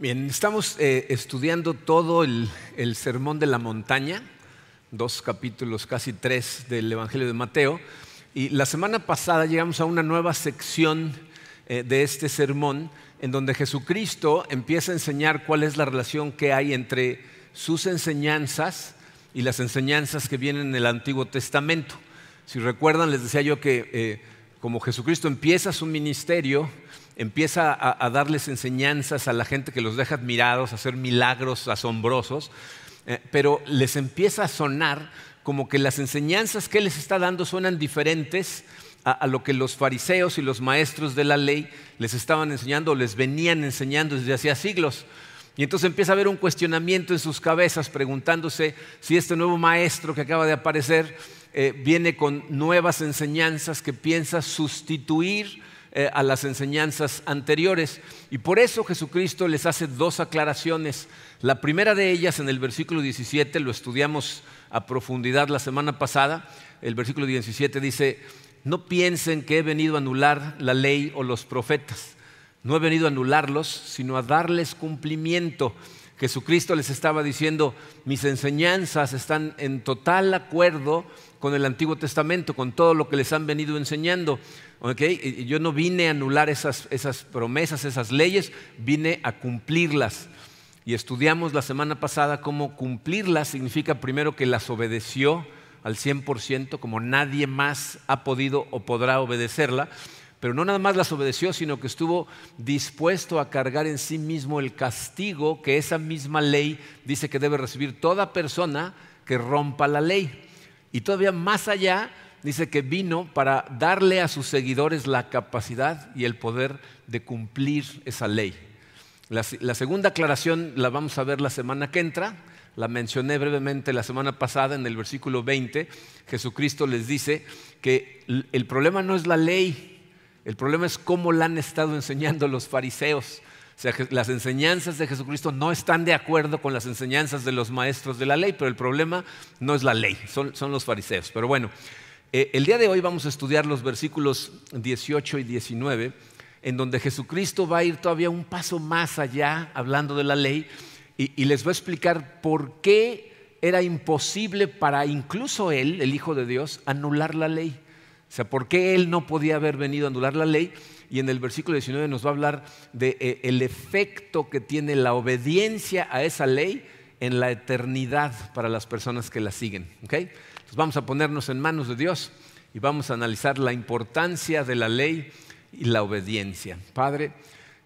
[0.00, 2.48] Bien, estamos eh, estudiando todo el,
[2.94, 4.22] Sermón de la Montaña,
[4.90, 7.78] dos capítulos, casi tres del Evangelio de Mateo.
[8.32, 11.12] Y la semana pasada llegamos a una nueva sección
[11.68, 12.90] eh, de este sermón
[13.20, 17.22] en donde Jesucristo empieza a enseñar cuál es la relación que hay entre
[17.52, 18.94] sus enseñanzas
[19.34, 21.96] y las enseñanzas que vienen en el Antiguo Testamento.
[22.46, 24.22] Si recuerdan, les decía yo que eh,
[24.60, 26.70] como Jesucristo empieza su ministerio,
[27.20, 32.50] empieza a, darles enseñanzas a la gente que los deja admirados, a hacer milagros asombrosos,
[33.04, 35.10] eh, pero les empieza a sonar
[35.42, 38.64] como que las enseñanzas que les está dando suenan diferentes
[39.04, 42.94] a, lo que los fariseos y los maestros de la ley les estaban enseñando o
[42.94, 45.04] les venían enseñando desde hacía siglos.
[45.58, 50.14] Y entonces empieza a haber un cuestionamiento en sus cabezas preguntándose si este nuevo maestro
[50.14, 51.18] que acaba de aparecer
[51.52, 58.00] eh, viene con nuevas enseñanzas que piensa sustituir eh, a las enseñanzas anteriores.
[58.30, 61.08] Y por eso Jesucristo les hace dos aclaraciones.
[61.40, 66.48] La primera de ellas en el versículo 17, lo estudiamos a profundidad la semana pasada,
[66.80, 68.20] el versículo 17 dice,
[68.62, 72.16] no piensen que he venido a anular la ley o los profetas.
[72.62, 75.74] No he venido a anularlos, sino a darles cumplimiento.
[76.20, 81.06] Jesucristo les estaba diciendo, mis enseñanzas están en total acuerdo
[81.38, 84.38] con el Antiguo Testamento, con todo lo que les han venido enseñando.
[85.46, 86.88] Yo no vine a anular esas,
[87.32, 90.28] promesas, esas leyes, vine a cumplirlas.
[90.84, 95.46] Y estudiamos la semana pasada cómo cumplirlas significa primero que las obedeció
[95.82, 99.88] al 100%, como nadie más ha podido o podrá obedecerla,
[100.40, 104.58] pero no nada más las obedeció, sino que estuvo dispuesto a cargar en sí mismo
[104.58, 108.94] el castigo que esa misma ley dice que debe recibir toda persona
[109.26, 110.48] que rompa la ley.
[110.92, 112.10] Y todavía más allá,
[112.42, 117.84] dice que vino para darle a sus seguidores la capacidad y el poder de cumplir
[118.06, 118.54] esa ley.
[119.28, 122.34] La, segunda aclaración la vamos a ver la semana que entra,
[122.76, 125.86] la mencioné brevemente la semana pasada en el versículo 20,
[126.26, 127.44] Jesucristo les dice
[127.80, 129.89] que el problema no es la ley,
[130.50, 133.40] el problema es cómo la han estado enseñando los fariseos.
[133.78, 137.70] O sea, las enseñanzas de Jesucristo no están de acuerdo con las enseñanzas de los
[137.70, 139.24] maestros de la ley, pero el problema
[139.60, 141.30] no es la ley, son, son los fariseos.
[141.32, 141.70] Pero bueno,
[142.32, 146.14] eh, el día de hoy vamos a estudiar los versículos 18 y 19,
[146.62, 150.66] en donde Jesucristo va a ir todavía un paso más allá hablando de la ley
[151.16, 156.44] y, les va a explicar por qué era imposible para incluso él, el Hijo de
[156.44, 157.78] Dios, anular la ley.
[158.30, 160.72] O sea, por qué él no podía haber venido a anular la ley.
[161.10, 164.94] Y en el versículo 19 nos va a hablar del de, eh, efecto que tiene
[164.94, 166.86] la obediencia a esa ley
[167.18, 169.88] en la eternidad para las personas que la siguen.
[170.04, 170.30] ¿okay?
[170.76, 172.30] vamos a ponernos en manos de Dios
[172.72, 175.32] y vamos a analizar la importancia de la ley
[175.72, 176.78] y la obediencia.
[176.92, 177.32] Padre,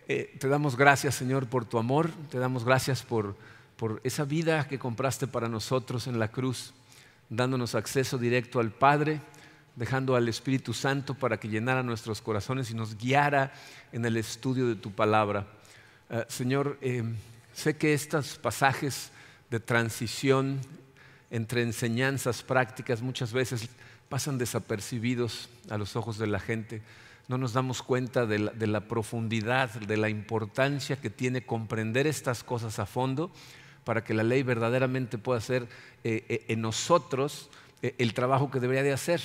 [0.08, 3.34] eh, te damos gracias, Señor, por tu amor, te damos gracias por,
[3.76, 6.74] por esa vida que compraste para nosotros en la cruz,
[7.30, 9.22] dándonos acceso directo al Padre,
[9.76, 13.52] dejando al Espíritu Santo para que llenara nuestros corazones y nos guiara
[13.92, 15.46] en el estudio de tu palabra.
[16.10, 17.02] Eh, Señor, eh,
[17.52, 19.10] sé que estos pasajes
[19.50, 20.60] de transición
[21.30, 23.68] entre enseñanzas prácticas muchas veces
[24.08, 26.82] pasan desapercibidos a los ojos de la gente.
[27.26, 32.78] No nos damos cuenta de la, profundidad, de la importancia que tiene comprender estas cosas
[32.78, 33.32] a fondo
[33.82, 35.66] para que la ley verdaderamente pueda hacer
[36.04, 37.50] eh, en nosotros
[37.82, 39.20] el trabajo que debería de hacer.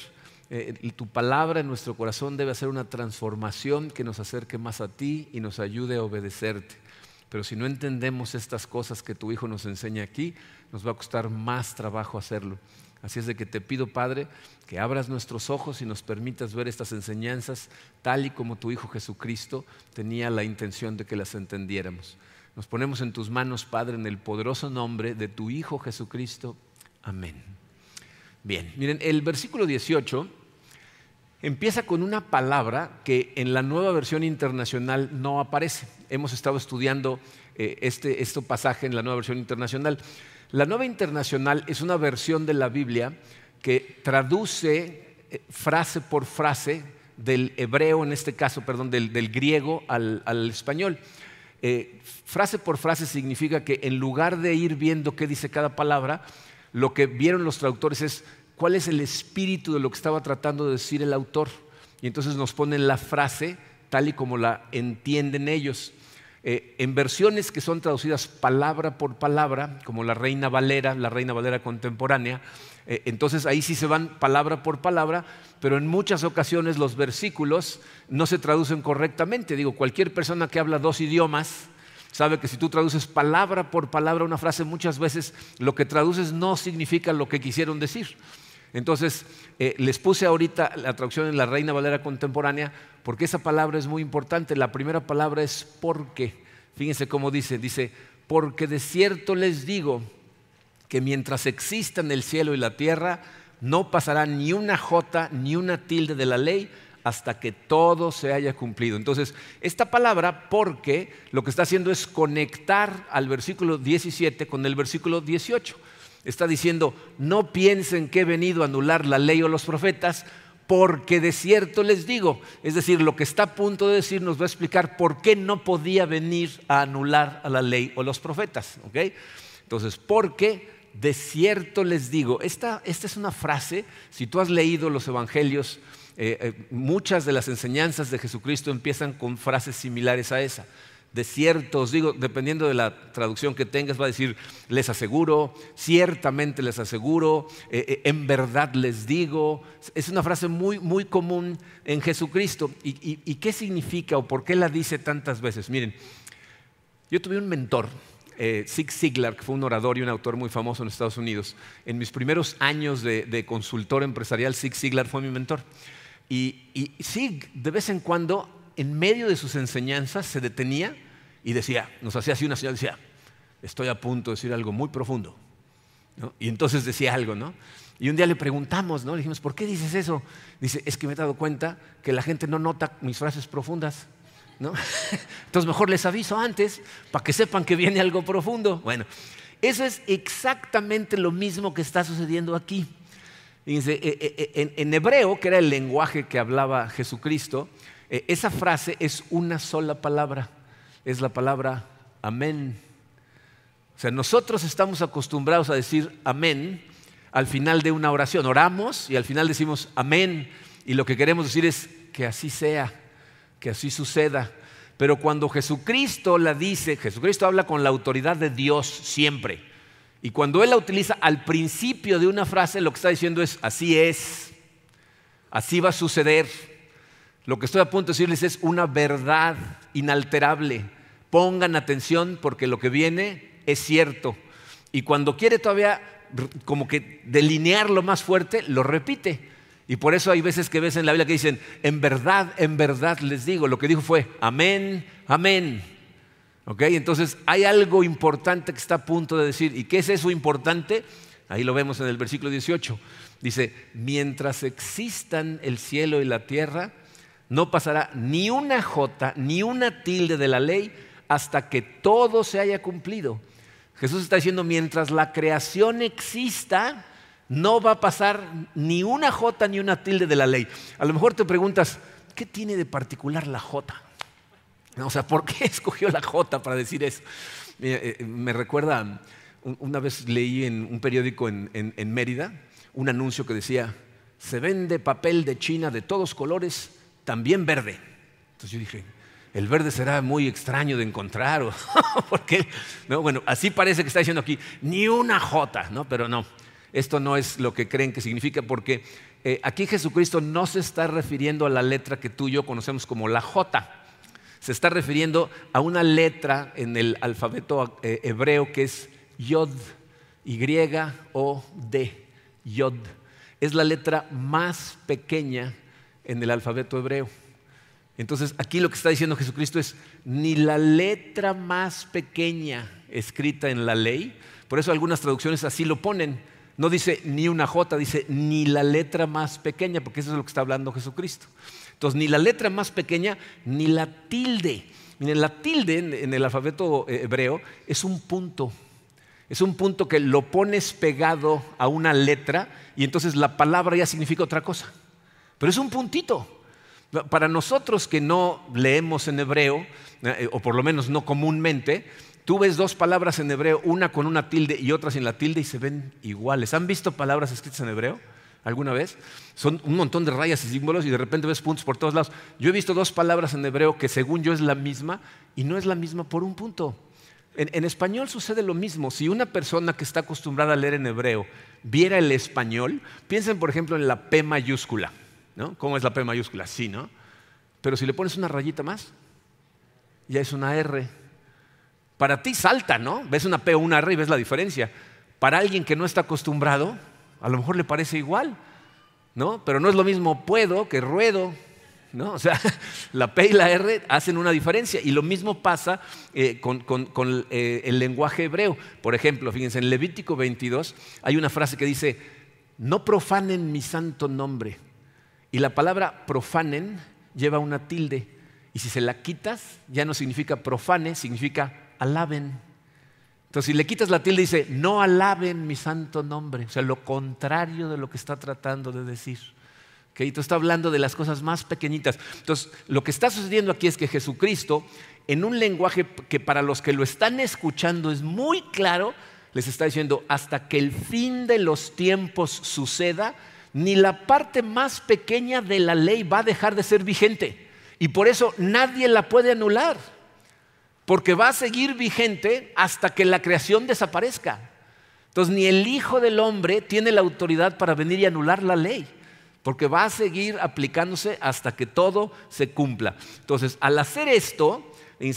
[0.95, 5.29] Tu palabra en nuestro corazón debe hacer una transformación que nos acerque más a ti
[5.31, 6.75] y nos ayude a obedecerte.
[7.29, 10.33] Pero si no entendemos estas cosas que tu Hijo nos enseña aquí,
[10.71, 12.57] nos va a costar más trabajo hacerlo.
[13.01, 14.27] Así es de que te pido, Padre,
[14.65, 17.69] que abras nuestros ojos y nos permitas ver estas enseñanzas
[18.01, 22.17] tal y como tu Hijo Jesucristo tenía la intención de que las entendiéramos.
[22.55, 26.57] Nos ponemos en tus manos, Padre, en el poderoso nombre de tu Hijo Jesucristo.
[27.03, 27.41] Amén.
[28.43, 30.38] Bien, miren, el versículo 18
[31.41, 35.87] empieza con una palabra que en la nueva versión internacional no aparece.
[36.09, 37.19] Hemos estado estudiando
[37.55, 39.97] eh, este, pasaje en la nueva versión internacional.
[40.51, 43.13] La nueva internacional es una versión de la Biblia
[43.61, 46.83] que traduce eh, frase por frase
[47.17, 50.97] del hebreo, en este caso, perdón, del, griego al, español.
[51.61, 56.23] Eh, frase por frase significa que en lugar de ir viendo qué dice cada palabra,
[56.71, 58.23] lo que vieron los traductores es
[58.59, 61.47] cuál es el espíritu de lo que estaba tratando de decir el autor.
[62.01, 63.57] Y entonces nos ponen la frase
[63.89, 65.93] tal y como la entienden ellos.
[66.43, 71.31] Eh, en versiones que son traducidas palabra por palabra, como la Reina Valera, la Reina
[71.31, 72.41] Valera contemporánea,
[72.85, 75.25] eh, entonces ahí sí se van palabra por palabra,
[75.61, 77.79] pero en muchas ocasiones los versículos
[78.09, 79.55] no se traducen correctamente.
[79.55, 81.69] Digo, cualquier persona que habla dos idiomas,
[82.11, 86.33] sabe que si tú traduces palabra por palabra una frase, muchas veces lo que traduces
[86.33, 88.17] no significa lo que quisieron decir.
[88.73, 89.25] Entonces,
[89.57, 92.71] eh, les puse ahorita la traducción en la Reina Valera Contemporánea
[93.03, 94.55] porque esa palabra es muy importante.
[94.55, 96.33] La primera palabra es porque.
[96.75, 97.91] Fíjense cómo dice, dice,
[98.27, 100.01] porque de cierto les digo
[100.87, 103.21] que mientras existan el cielo y la tierra,
[103.61, 106.69] no pasará ni una jota ni una tilde de la ley
[107.03, 108.97] hasta que todo se haya cumplido.
[108.97, 114.75] Entonces, esta palabra, porque, lo que está haciendo es conectar al versículo 17 con el
[114.75, 115.75] versículo 18.
[116.23, 120.25] Está diciendo, no piensen que he venido a anular la ley o los profetas,
[120.67, 124.37] porque de cierto les digo, es decir, lo que está a punto de decir nos
[124.37, 128.19] va a explicar por qué no podía venir a anular a la ley o los
[128.19, 128.77] profetas.
[129.63, 134.89] Entonces, porque de cierto les digo, esta, esta es una frase, si tú has leído
[134.89, 135.79] los evangelios,
[136.17, 140.65] eh, eh, muchas de las enseñanzas de Jesucristo empiezan con frases similares a esa.
[141.11, 144.35] De cierto, os digo, dependiendo de la traducción que tengas, va a decir,
[144.67, 149.63] les aseguro, ciertamente les aseguro, eh, en verdad les digo.
[149.95, 152.69] Es una frase muy, muy común en Jesucristo.
[152.83, 155.69] ¿Y, qué significa o por qué la dice tantas veces?
[155.69, 155.95] Miren,
[157.09, 157.89] yo tuve un mentor,
[158.37, 161.55] eh, Zig Ziglar, que fue un orador y un autor muy famoso en Estados Unidos.
[161.87, 165.61] En mis primeros años de, de consultor empresarial, Zig Ziglar fue mi mentor.
[166.29, 168.47] Y, sí, de vez en cuando,
[168.79, 170.95] en medio de sus enseñanzas, se detenía
[171.43, 172.97] y decía, nos hacía así una señal, decía,
[173.61, 175.35] estoy a punto de decir algo muy profundo.
[176.39, 177.53] Y entonces decía algo, ¿no?
[177.99, 179.13] Y un día le preguntamos, ¿no?
[179.13, 180.21] Le dijimos, ¿por qué dices eso?
[180.61, 184.07] Dice, es que me he dado cuenta que la gente no nota mis frases profundas.
[184.59, 184.73] ¿no?
[185.45, 186.81] Entonces mejor les aviso antes
[187.11, 188.79] para que sepan que viene algo profundo.
[188.79, 189.05] Bueno,
[189.61, 192.87] eso es exactamente lo mismo que está sucediendo aquí.
[193.65, 197.69] Eh, eh, eh, en, hebreo, que era el lenguaje que hablaba Jesucristo,
[198.09, 200.49] esa frase es una sola palabra,
[201.05, 201.85] es la palabra
[202.21, 202.79] amén.
[203.95, 206.81] O sea, nosotros estamos acostumbrados a decir amén
[207.31, 208.45] al final de una oración.
[208.45, 210.49] Oramos y al final decimos amén.
[210.85, 212.93] Y lo que queremos decir es que así sea,
[213.59, 214.51] que así suceda.
[214.97, 219.63] Pero cuando Jesucristo la dice, Jesucristo habla con la autoridad de Dios siempre.
[220.21, 223.59] Y cuando él la utiliza al principio de una frase, lo que está diciendo es,
[223.61, 224.51] así es,
[225.51, 226.47] así va a suceder.
[227.49, 229.55] Lo que estoy a punto de decirles es una verdad
[229.95, 230.85] inalterable.
[231.31, 234.37] Pongan atención porque lo que viene es cierto.
[234.91, 235.99] Y cuando quiere todavía
[236.63, 239.39] como que delinearlo más fuerte, lo repite.
[239.87, 242.77] Y por eso hay veces que ves en la Biblia que dicen, en verdad, en
[242.77, 245.81] verdad les digo, lo que dijo fue, amén, amén.
[246.77, 249.75] Entonces hay algo importante que está a punto de decir.
[249.75, 251.03] ¿Y qué es eso importante?
[251.47, 252.99] Ahí lo vemos en el versículo 18.
[253.41, 256.93] Dice, mientras existan el cielo y la tierra,
[257.49, 260.93] no pasará ni una jota, ni una tilde de la ley
[261.27, 263.41] hasta que todo se haya cumplido.
[263.95, 267.05] Jesús está diciendo, mientras la creación exista,
[267.49, 268.41] no va a pasar
[268.75, 270.67] ni una jota ni una tilde de la ley.
[270.97, 271.99] A lo mejor te preguntas,
[272.35, 274.01] ¿qué tiene de particular la jota?
[274.97, 277.21] O sea, ¿por qué escogió la J para decir eso?
[277.81, 279.21] Eh, eh, me recuerda,
[279.63, 282.53] una vez leí en un periódico en, Mérida
[282.93, 283.95] un anuncio que decía,
[284.37, 286.91] se vende papel de China de todos colores,
[287.29, 287.99] también verde.
[288.53, 289.03] Entonces yo dije,
[289.53, 291.61] el verde será muy extraño de encontrar,
[292.31, 292.67] porque,
[293.07, 296.09] no, bueno, así parece que está diciendo aquí, ni una J, ¿no?
[296.09, 296.43] Pero no,
[296.91, 299.03] esto no es lo que creen que significa, porque
[299.43, 303.05] eh, aquí Jesucristo no se está refiriendo a la letra que tú y yo conocemos
[303.05, 303.87] como la J
[304.59, 309.07] se está refiriendo a una letra en el alfabeto eh, hebreo que es
[309.37, 309.69] Yod,
[310.45, 312.25] Y-O-D,
[312.65, 312.95] Yod.
[313.61, 315.75] Es la letra más pequeña
[316.29, 317.27] en el alfabeto hebreo.
[318.17, 319.95] Entonces, aquí lo que está diciendo Jesucristo es,
[320.25, 325.95] ni la letra más pequeña escrita en la ley, por eso algunas traducciones así lo
[326.01, 326.39] ponen,
[326.77, 330.43] no dice ni una J, dice ni la letra más pequeña, porque eso es lo
[330.43, 331.47] que está hablando Jesucristo.
[331.93, 334.85] Entonces, ni la letra más pequeña, ni la tilde.
[335.17, 338.71] Miren, la tilde en, el alfabeto eh, hebreo es un punto.
[339.49, 344.05] Es un punto que lo pones pegado a una letra y entonces la palabra ya
[344.05, 344.93] significa otra cosa.
[345.59, 346.47] Pero es un puntito.
[347.29, 349.85] Para nosotros que no leemos en hebreo,
[350.23, 352.09] eh, o por lo menos no comúnmente,
[352.45, 355.61] tú ves dos palabras en hebreo, una con una tilde y otra sin la tilde
[355.61, 356.73] y se ven iguales.
[356.73, 358.19] ¿Han visto palabras escritas en hebreo?
[358.63, 359.17] alguna vez?
[359.55, 362.31] Son un montón de rayas y símbolos y de repente ves puntos por todos lados.
[362.59, 365.21] Yo he visto dos palabras en hebreo que según yo es la misma
[365.55, 366.95] y no es la misma por un punto.
[367.55, 369.11] En, español sucede lo mismo.
[369.11, 371.45] Si una persona que está acostumbrada a leer en hebreo
[371.83, 375.11] viera el español, piensen por ejemplo en la P mayúscula.
[375.59, 375.77] ¿No?
[375.77, 376.65] ¿Cómo es la P mayúscula?
[376.65, 377.09] Sí, ¿no?
[377.81, 379.11] Pero si le pones una rayita más,
[380.29, 381.09] ya es una R.
[382.17, 383.23] Para ti salta, ¿no?
[383.29, 384.89] Ves una P o una R y ves la diferencia.
[385.37, 386.97] Para alguien que no está acostumbrado,
[387.41, 388.55] a lo mejor le parece igual,
[389.35, 389.65] ¿no?
[389.65, 391.53] Pero no es lo mismo puedo que ruedo,
[392.13, 392.31] ¿no?
[392.31, 392.57] O sea,
[393.11, 395.01] la P y la R hacen una diferencia.
[395.03, 395.99] Y lo mismo pasa
[396.33, 396.85] eh, con,
[397.49, 398.77] eh, el lenguaje hebreo.
[399.01, 402.17] Por ejemplo, fíjense, en Levítico 22 hay una frase que dice,
[402.77, 404.77] no profanen mi santo nombre.
[405.51, 406.99] Y la palabra profanen
[407.35, 408.27] lleva una tilde.
[408.73, 412.59] Y si se la quitas, ya no significa profane, significa alaben.
[413.47, 416.65] Entonces, si le quitas la tilde, dice, no alaben mi santo nombre.
[416.65, 419.39] O sea, lo contrario de lo que está tratando de decir.
[420.11, 420.27] ¿Okay?
[420.27, 422.19] Entonces, está hablando de las cosas más pequeñitas.
[422.37, 424.85] Entonces, lo que está sucediendo aquí es que Jesucristo,
[425.27, 429.15] en un lenguaje que para los que lo están escuchando es muy claro,
[429.53, 433.33] les está diciendo, hasta que el fin de los tiempos suceda,
[433.73, 437.67] ni la parte más pequeña de la ley va a dejar de ser vigente.
[437.99, 439.97] Y por eso nadie la puede anular
[441.09, 444.69] porque va a seguir vigente hasta que la creación desaparezca.
[445.29, 449.07] Entonces, ni el Hijo del Hombre tiene la autoridad para venir y anular la ley,
[449.63, 453.15] porque va a seguir aplicándose hasta que todo se cumpla.
[453.39, 454.91] Entonces, al hacer esto,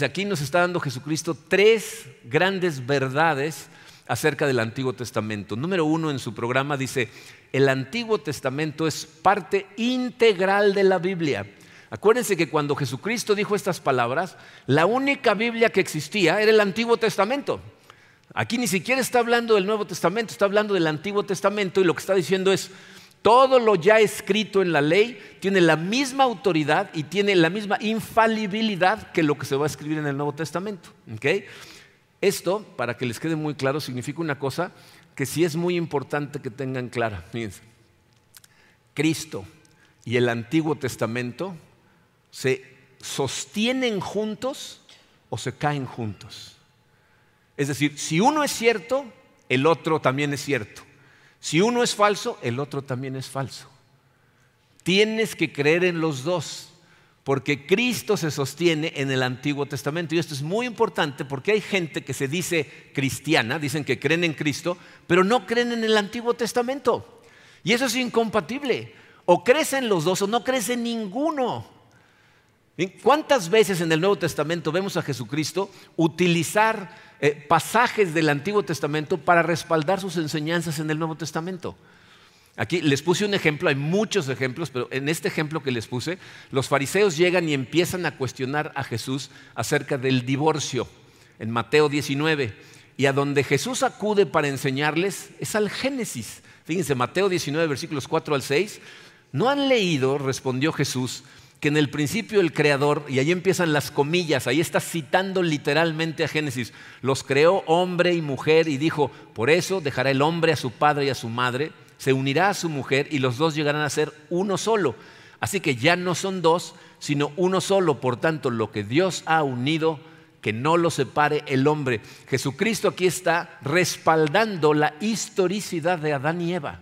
[0.04, 3.68] aquí nos está dando Jesucristo tres grandes verdades
[4.12, 5.56] acerca del Antiguo Testamento.
[5.56, 7.08] Número uno en su programa dice,
[7.50, 11.46] el Antiguo Testamento es parte integral de la Biblia.
[11.88, 16.98] Acuérdense que cuando Jesucristo dijo estas palabras, la única Biblia que existía era el Antiguo
[16.98, 17.62] Testamento.
[18.34, 21.94] Aquí ni siquiera está hablando del Nuevo Testamento, está hablando del Antiguo Testamento y lo
[21.94, 22.70] que está diciendo es,
[23.22, 27.78] todo lo ya escrito en la ley tiene la misma autoridad y tiene la misma
[27.80, 30.90] infalibilidad que lo que se va a escribir en el Nuevo Testamento.
[32.22, 34.72] Esto, para que les quede muy claro, significa una cosa
[35.14, 37.22] que sí es muy importante que tengan clara.
[37.32, 37.60] Fíjense,
[38.94, 39.44] Cristo
[40.04, 41.54] y el Antiguo Testamento
[42.30, 42.64] se
[43.00, 44.80] sostienen juntos
[45.30, 46.56] o se caen juntos.
[47.56, 49.04] Es decir, si uno es cierto,
[49.48, 50.82] el otro también es cierto.
[51.40, 53.68] Si uno es falso, el otro también es falso.
[54.84, 56.71] Tienes que creer en los dos,
[57.24, 60.14] porque Cristo se sostiene en el Antiguo Testamento.
[60.14, 64.24] Y esto es muy importante porque hay gente que se dice cristiana, dicen que creen
[64.24, 64.76] en Cristo,
[65.06, 67.22] pero no creen en el Antiguo Testamento.
[67.62, 68.94] Y eso es incompatible.
[69.24, 71.70] O crees en los dos o no crees en ninguno.
[73.02, 79.18] ¿Cuántas veces en el Nuevo Testamento vemos a Jesucristo utilizar eh, pasajes del Antiguo Testamento
[79.18, 81.76] para respaldar sus enseñanzas en el Nuevo Testamento?
[82.56, 86.18] Aquí les puse un ejemplo, hay muchos ejemplos, pero en este ejemplo que les puse,
[86.50, 90.86] los fariseos llegan y empiezan a cuestionar a Jesús acerca del divorcio
[91.38, 92.52] en Mateo 19.
[92.98, 96.42] Y a donde Jesús acude para enseñarles es al Génesis.
[96.64, 98.80] Fíjense, Mateo 19, versículos 4 al 6.
[99.32, 101.24] ¿No han leído, respondió Jesús,
[101.58, 106.24] que en el principio el creador, y ahí empiezan las comillas, ahí está citando literalmente
[106.24, 110.56] a Génesis, los creó hombre y mujer y dijo, por eso dejará el hombre a
[110.56, 111.70] su padre y a su madre,
[112.02, 114.96] se unirá a su mujer y los dos llegarán a ser uno solo.
[115.38, 118.00] Así que ya no son dos, sino uno solo.
[118.00, 120.00] Por tanto, lo que Dios ha unido,
[120.40, 122.00] que no lo separe el hombre.
[122.28, 126.80] Jesucristo aquí está respaldando la historicidad de Adán y Eva.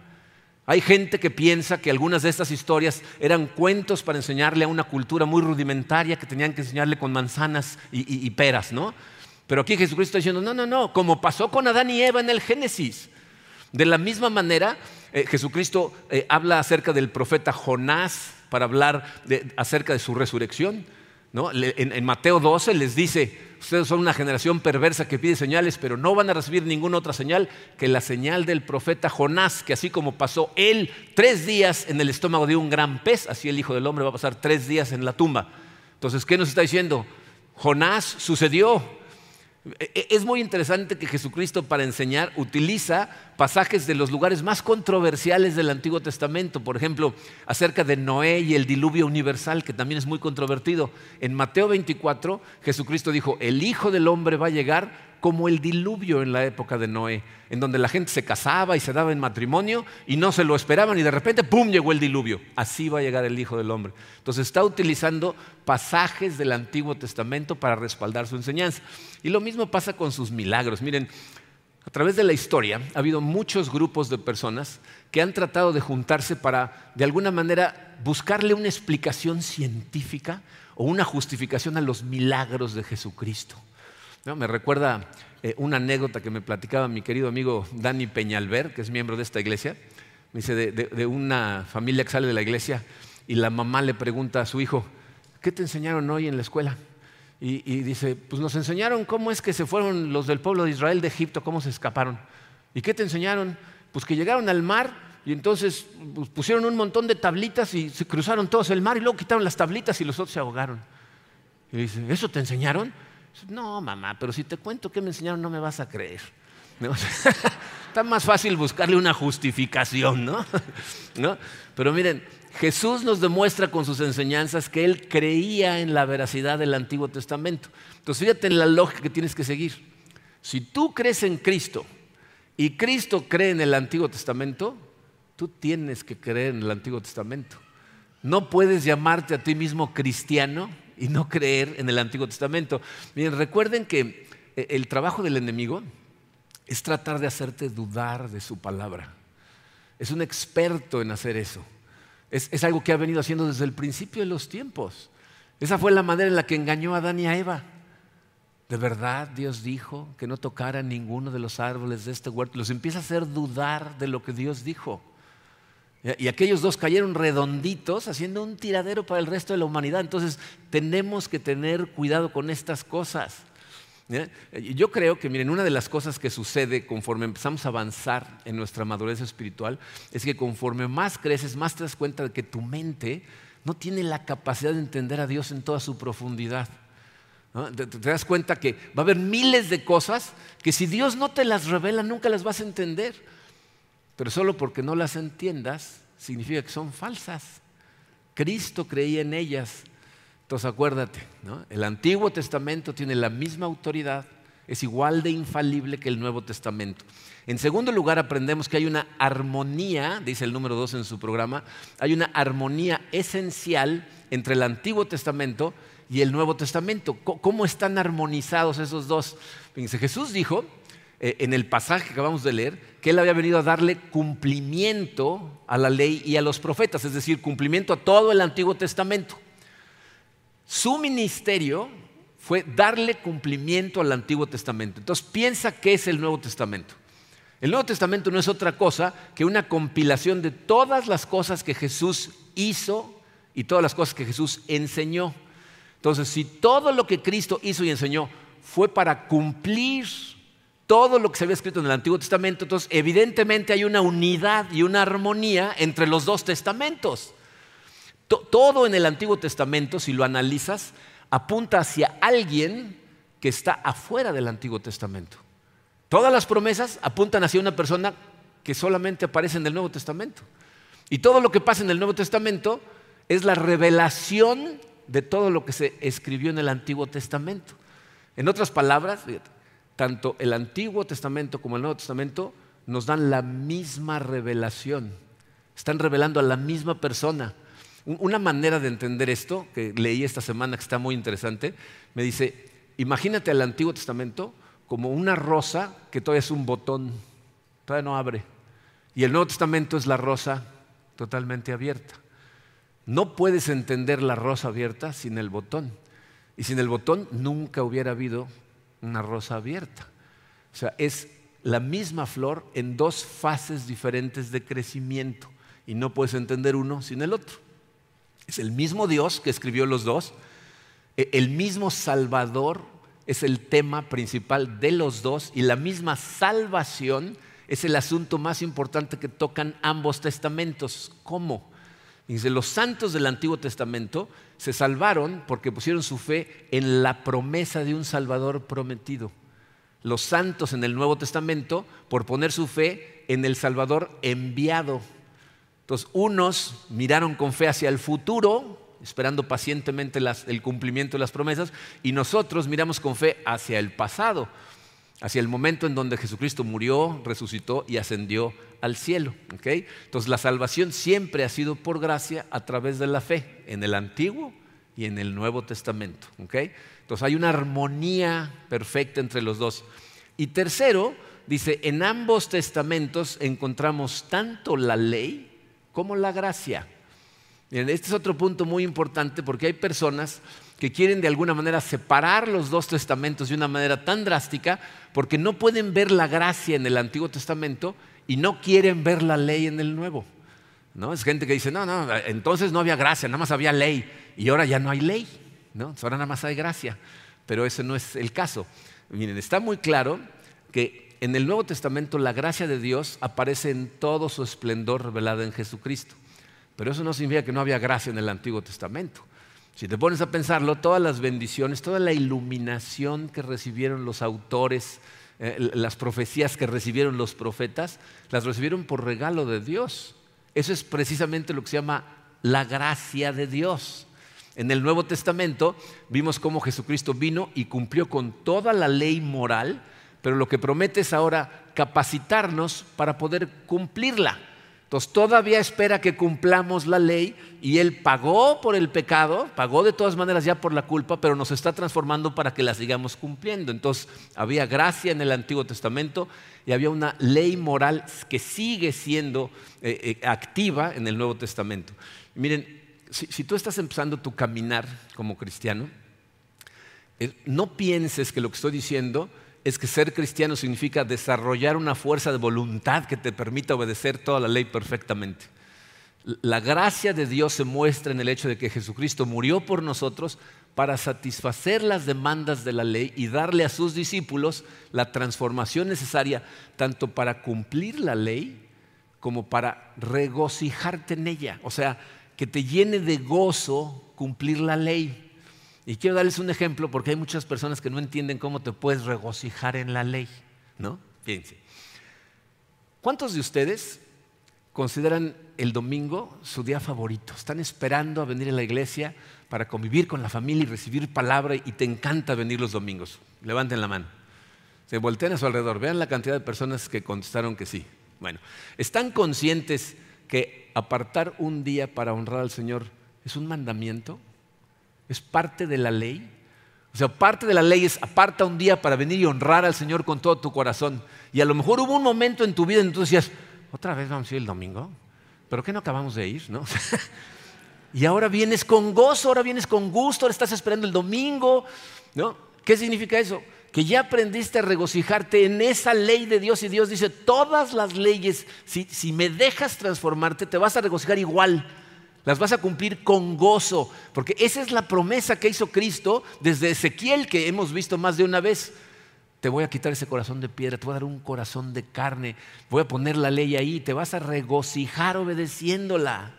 [0.64, 4.84] Hay gente que piensa que algunas de estas historias eran cuentos para enseñarle a una
[4.84, 8.94] cultura muy rudimentaria que tenían que enseñarle con manzanas y, peras, ¿no?
[9.46, 12.30] Pero aquí Jesucristo está diciendo, no, no, no, como pasó con Adán y Eva en
[12.30, 13.10] el Génesis.
[13.72, 14.76] De la misma manera,
[15.12, 19.04] eh, Jesucristo eh, habla acerca del profeta Jonás para hablar
[19.56, 20.84] acerca de su resurrección.
[21.32, 26.14] en Mateo 12 les dice, ustedes son una generación perversa que pide señales, pero no
[26.14, 27.48] van a recibir ninguna otra señal
[27.78, 32.08] que la señal del profeta Jonás, que así como pasó él tres días en el
[32.08, 34.92] estómago de un gran pez, así el Hijo del Hombre va a pasar tres días
[34.92, 35.48] en la tumba.
[35.94, 37.06] Entonces, ¿qué nos está diciendo?
[37.54, 38.82] Jonás sucedió,
[39.92, 45.68] es muy interesante que Jesucristo para enseñar utiliza pasajes de los lugares más controversiales del
[45.68, 47.14] Antiguo Testamento, por ejemplo,
[47.44, 50.90] acerca de Noé y el diluvio universal, que también es muy controvertido.
[51.20, 56.22] En Mateo 24, Jesucristo dijo, el Hijo del Hombre va a llegar como el diluvio
[56.22, 59.20] en la época de Noé, en donde la gente se casaba y se daba en
[59.20, 62.40] matrimonio y no se lo esperaban y de repente, ¡pum!, llegó el diluvio.
[62.56, 63.92] Así va a llegar el Hijo del Hombre.
[64.18, 68.82] Entonces está utilizando pasajes del Antiguo Testamento para respaldar su enseñanza.
[69.22, 70.82] Y lo mismo pasa con sus milagros.
[70.82, 71.08] Miren,
[71.84, 75.80] a través de la historia ha habido muchos grupos de personas que han tratado de
[75.80, 80.42] juntarse para, de alguna manera, buscarle una explicación científica
[80.76, 83.56] o una justificación a los milagros de Jesucristo.
[84.24, 85.08] Me recuerda
[85.42, 89.22] eh, una anécdota que me platicaba mi querido amigo Dani Peñalver, que es miembro de
[89.22, 89.76] esta iglesia.
[90.34, 92.82] Me dice de, una familia que sale de la iglesia
[93.26, 94.84] y la mamá le pregunta a su hijo,
[95.40, 96.76] ¿qué te enseñaron hoy en la escuela?
[97.40, 100.70] Y, y, dice, pues nos enseñaron cómo es que se fueron los del pueblo de
[100.70, 102.18] Israel de Egipto, cómo se escaparon.
[102.74, 103.56] ¿Y qué te enseñaron?
[103.90, 104.92] Pues que llegaron al mar
[105.24, 109.00] y entonces pues, pusieron un montón de tablitas y se cruzaron todos el mar y
[109.00, 110.78] luego quitaron las tablitas y los otros se ahogaron.
[111.72, 112.92] Y dice, ¿eso te enseñaron?
[113.48, 116.20] No, mamá, pero si te cuento qué me enseñaron no me vas a creer.
[117.88, 120.44] Está más fácil buscarle una justificación, ¿no?
[121.16, 121.36] ¿no?
[121.74, 122.24] Pero miren,
[122.58, 127.68] Jesús nos demuestra con sus enseñanzas que Él creía en la veracidad del Antiguo Testamento.
[127.98, 129.90] Entonces fíjate en la lógica que tienes que seguir.
[130.40, 131.84] Si tú crees en Cristo
[132.56, 134.76] y Cristo cree en el Antiguo Testamento,
[135.36, 137.56] tú tienes que creer en el Antiguo Testamento.
[138.22, 140.70] No puedes llamarte a ti mismo cristiano
[141.00, 142.80] y no creer en el Antiguo Testamento.
[143.14, 145.82] Miren, recuerden que eh, el trabajo del enemigo
[146.66, 149.14] es tratar de hacerte dudar de su palabra.
[149.98, 151.64] Es un experto en hacer eso.
[152.30, 155.10] Es, algo que ha venido haciendo desde el principio de los tiempos.
[155.58, 157.64] Esa fue la manera en la que engañó a Adán y a Eva.
[158.68, 162.56] De verdad Dios dijo que no tocaran ninguno de los árboles de este huerto.
[162.56, 165.02] Los empieza a hacer dudar de lo que Dios dijo.
[166.18, 170.00] Y aquellos dos cayeron redonditos haciendo un tiradero para el resto de la humanidad.
[170.00, 170.38] Entonces
[170.70, 173.42] tenemos que tener cuidado con estas cosas.
[174.74, 178.56] Yo creo que, miren, una de las cosas que sucede conforme empezamos a avanzar en
[178.56, 179.78] nuestra madurez espiritual
[180.10, 183.22] es que conforme más creces, más te das cuenta de que tu mente
[183.64, 186.68] no tiene la capacidad de entender a Dios en toda su profundidad.
[187.76, 191.30] Te, te, das cuenta que va a haber miles de cosas que si Dios no
[191.30, 193.14] te las revela, nunca las vas a entender.
[194.20, 197.62] Pero solo porque no las entiendas, significa que son falsas.
[198.34, 199.84] Cristo creía en ellas
[200.50, 201.20] entonces acuérdate,
[201.70, 204.26] el Antiguo Testamento tiene la misma autoridad,
[204.66, 207.04] es igual de infalible que el Nuevo Testamento.
[207.46, 211.62] En segundo lugar, aprendemos que hay una armonía, dice el número dos en su programa,
[212.00, 215.72] hay una armonía esencial entre el Antiguo Testamento
[216.08, 217.14] y el Nuevo Testamento.
[217.22, 219.36] ¿Cómo están armonizados esos dos?
[219.72, 220.64] Fíjense, Jesús dijo
[221.20, 225.62] eh, en el pasaje que acabamos de leer que él había venido a darle cumplimiento
[225.66, 229.38] a la ley y a los profetas, es decir, cumplimiento a todo el Antiguo Testamento.
[230.66, 231.88] Su ministerio
[232.38, 235.00] fue darle cumplimiento al Antiguo Testamento.
[235.00, 236.94] Entonces piensa qué es el Nuevo Testamento.
[237.60, 241.74] El Nuevo Testamento no es otra cosa que una compilación de todas las cosas que
[241.74, 243.14] Jesús hizo
[243.54, 245.34] y todas las cosas que Jesús enseñó.
[245.96, 248.30] Entonces, si todo lo que Cristo hizo y enseñó
[248.62, 250.06] fue para cumplir
[250.90, 254.66] todo lo que se había escrito en el Antiguo Testamento, entonces evidentemente hay una unidad
[254.72, 257.32] y una armonía entre los dos testamentos.
[258.26, 260.90] Todo en el Antiguo Testamento, si lo analizas,
[261.30, 263.00] apunta hacia alguien
[263.38, 265.36] que está afuera del Antiguo Testamento.
[266.08, 268.12] Todas las promesas apuntan hacia una persona
[268.64, 270.42] que solamente aparece en el Nuevo Testamento.
[271.08, 272.80] Y todo lo que pasa en el Nuevo Testamento
[273.28, 277.74] es la revelación de todo lo que se escribió en el Antiguo Testamento.
[278.36, 279.20] En otras palabras,
[280.00, 282.54] tanto el Antiguo Testamento como el Nuevo Testamento
[282.86, 285.12] nos dan la misma revelación.
[285.76, 287.52] Están revelando a la misma persona.
[288.06, 291.74] Una manera de entender esto, que leí esta semana que está muy interesante,
[292.14, 294.54] me dice, imagínate al Antiguo Testamento
[294.86, 297.12] como una rosa que todavía es un botón,
[297.84, 298.42] todavía no abre.
[299.14, 300.64] Y el Nuevo Testamento es la rosa
[301.14, 302.14] totalmente abierta.
[303.04, 305.92] No puedes entender la rosa abierta sin el botón.
[306.56, 308.48] Y sin el botón nunca hubiera habido
[309.02, 310.08] una rosa abierta.
[310.72, 311.28] O sea, es
[311.62, 315.48] la misma flor en dos fases diferentes de crecimiento.
[315.86, 317.56] Y no puedes entender uno sin el otro.
[318.46, 320.32] Es el mismo Dios que escribió los dos,
[321.16, 322.82] e, el mismo Salvador
[323.26, 327.36] es el tema principal de los dos y la misma salvación
[327.68, 331.12] es el asunto más importante que tocan ambos testamentos.
[331.22, 331.70] ¿Cómo?
[332.34, 337.84] Dice, los santos del Antiguo Testamento se salvaron porque pusieron su fe en la promesa
[337.84, 339.32] de un Salvador prometido.
[340.02, 345.00] Los santos en el Nuevo Testamento por poner su fe en el Salvador enviado
[345.90, 351.72] entonces, unos miraron con fe hacia el futuro, esperando pacientemente el cumplimiento de las promesas,
[352.04, 354.48] y nosotros miramos con fe hacia el pasado,
[355.20, 359.34] hacia el momento en donde Jesucristo murió, resucitó y ascendió al cielo.
[359.50, 363.94] Entonces, la salvación siempre ha sido por gracia a través de la fe, en el
[363.94, 364.52] Antiguo
[364.96, 366.26] y en el Nuevo Testamento.
[366.38, 369.84] Entonces, hay una armonía perfecta entre los dos.
[370.36, 371.14] Y tercero,
[371.46, 375.50] dice, en ambos testamentos encontramos tanto la ley,
[375.92, 376.86] como la gracia.
[377.70, 380.40] este es otro punto muy importante porque hay personas
[380.80, 384.80] que quieren de alguna manera separar los dos testamentos de una manera tan drástica
[385.12, 387.94] porque no pueden ver la gracia en el Antiguo Testamento
[388.26, 390.24] y no quieren ver la ley en el Nuevo.
[390.94, 391.12] ¿No?
[391.12, 394.48] Es gente que dice, no, no, entonces no había gracia, nada más había ley y
[394.48, 395.28] ahora ya no hay ley,
[395.74, 395.94] ¿no?
[396.02, 396.96] ahora nada más hay gracia.
[397.46, 398.66] pero ese no es el caso.
[399.10, 400.18] Miren, está muy claro
[400.72, 405.44] que en el Nuevo Testamento la gracia de Dios aparece en todo su esplendor revelada
[405.44, 406.14] en Jesucristo.
[406.76, 409.22] Pero eso no significa que no había gracia en el Antiguo Testamento.
[409.74, 415.00] Si te pones a pensarlo, todas las bendiciones, toda la iluminación que recibieron los autores,
[415.38, 417.98] eh, las profecías que recibieron los profetas,
[418.30, 420.14] las recibieron por regalo de Dios.
[420.54, 422.04] Eso es precisamente lo que se llama
[422.42, 424.06] la gracia de Dios.
[424.56, 425.76] En el Nuevo Testamento
[426.08, 429.80] vimos cómo Jesucristo vino y cumplió con toda la ley moral,
[430.20, 434.38] pero lo que promete es ahora capacitarnos para poder cumplirla.
[434.90, 439.92] Entonces todavía espera que cumplamos la ley y Él pagó por el pecado, pagó de
[439.92, 443.70] todas maneras ya por la culpa, pero nos está transformando para que la sigamos cumpliendo.
[443.70, 446.26] Entonces había gracia en el Antiguo Testamento
[446.66, 451.92] y había una ley moral que sigue siendo eh, eh, activa en el Nuevo Testamento.
[452.34, 455.88] Miren, si, tú estás empezando tu caminar como cristiano,
[457.20, 459.30] eh, no pienses que lo que estoy diciendo
[459.64, 464.40] es que ser cristiano significa desarrollar una fuerza de voluntad que te permita obedecer toda
[464.40, 465.46] la ley perfectamente.
[466.42, 470.38] La gracia de Dios se muestra en el hecho de que Jesucristo murió por nosotros
[470.74, 476.42] para satisfacer las demandas de la ley y darle a sus discípulos la transformación necesaria
[476.76, 478.68] tanto para cumplir la ley
[479.18, 481.60] como para regocijarte en ella.
[481.62, 481.98] O sea,
[482.36, 485.29] que te llene de gozo cumplir la ley.
[485.86, 489.04] Y quiero darles un ejemplo porque hay muchas personas que no entienden cómo te puedes
[489.04, 490.28] regocijar en la ley,
[490.78, 490.98] ¿no?
[491.24, 491.56] Fíjense.
[493.00, 494.00] ¿Cuántos de ustedes
[494.72, 497.32] consideran el domingo su día favorito?
[497.34, 499.14] Están esperando a venir a la iglesia
[499.48, 503.18] para convivir con la familia y recibir palabra y te encanta venir los domingos.
[503.42, 504.06] Levanten la mano.
[504.86, 505.78] Se voltean a su alrededor.
[505.78, 507.86] Vean la cantidad de personas que contestaron que sí.
[508.20, 508.38] Bueno,
[508.76, 509.96] ¿están conscientes
[510.28, 512.86] que apartar un día para honrar al Señor
[513.24, 514.20] es un mandamiento?
[515.10, 516.30] Es parte de la ley.
[516.94, 519.74] O sea, parte de la ley es aparta un día para venir y honrar al
[519.74, 521.02] Señor con todo tu corazón.
[521.32, 523.30] Y a lo mejor hubo un momento en tu vida en que tú decías,
[523.72, 524.88] otra vez vamos a ir el domingo,
[525.48, 526.44] pero ¿qué no acabamos de ir?
[526.48, 526.64] ¿no?
[527.92, 531.64] y ahora vienes con gozo, ahora vienes con gusto, ahora estás esperando el domingo.
[532.14, 532.36] ¿no?
[532.64, 533.42] ¿Qué significa eso?
[533.72, 537.96] Que ya aprendiste a regocijarte en esa ley de Dios y Dios dice, todas las
[537.96, 541.66] leyes, si, si me dejas transformarte, te vas a regocijar igual
[542.30, 546.70] las vas a cumplir con gozo, porque esa es la promesa que hizo Cristo desde
[546.70, 548.72] Ezequiel que hemos visto más de una vez.
[549.40, 551.82] Te voy a quitar ese corazón de piedra, te voy a dar un corazón de
[551.82, 552.36] carne,
[552.70, 556.32] voy a poner la ley ahí, te vas a regocijar obedeciéndola.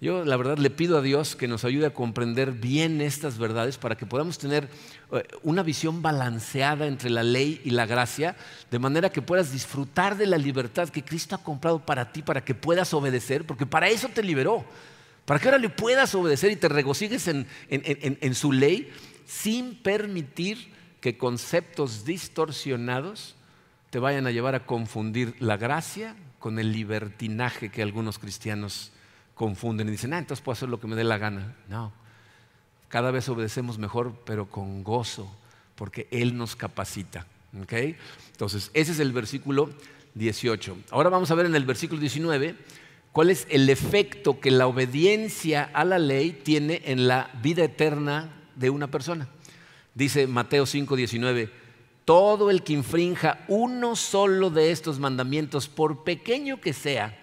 [0.00, 3.78] Yo la verdad le pido a Dios que nos ayude a comprender bien estas verdades
[3.78, 4.68] para que podamos tener
[5.10, 8.36] eh, una visión balanceada entre la ley y la gracia,
[8.70, 12.44] de manera que puedas disfrutar de la libertad que Cristo ha comprado para ti, para
[12.44, 14.64] que puedas obedecer, porque para eso te liberó,
[15.24, 18.92] para que ahora le puedas obedecer y te regocijes en, en su ley
[19.26, 23.34] sin permitir que conceptos distorsionados
[23.90, 28.92] te vayan a llevar a confundir la gracia con el libertinaje que algunos cristianos
[29.38, 31.56] confunden y dicen, ah, entonces puedo hacer lo que me dé la gana.
[31.70, 31.92] No,
[32.88, 35.34] cada vez obedecemos mejor, pero con gozo,
[35.76, 37.26] porque Él nos capacita.
[37.52, 39.70] Entonces, ese es el versículo
[40.14, 40.76] 18.
[40.90, 42.56] Ahora vamos a ver en el versículo 19
[43.12, 48.30] cuál es el efecto que la obediencia a la ley tiene en la vida eterna
[48.56, 49.28] de una persona.
[49.94, 51.50] Dice Mateo 5, 19,
[52.04, 57.17] todo el que infrinja uno solo de estos mandamientos, por pequeño que sea,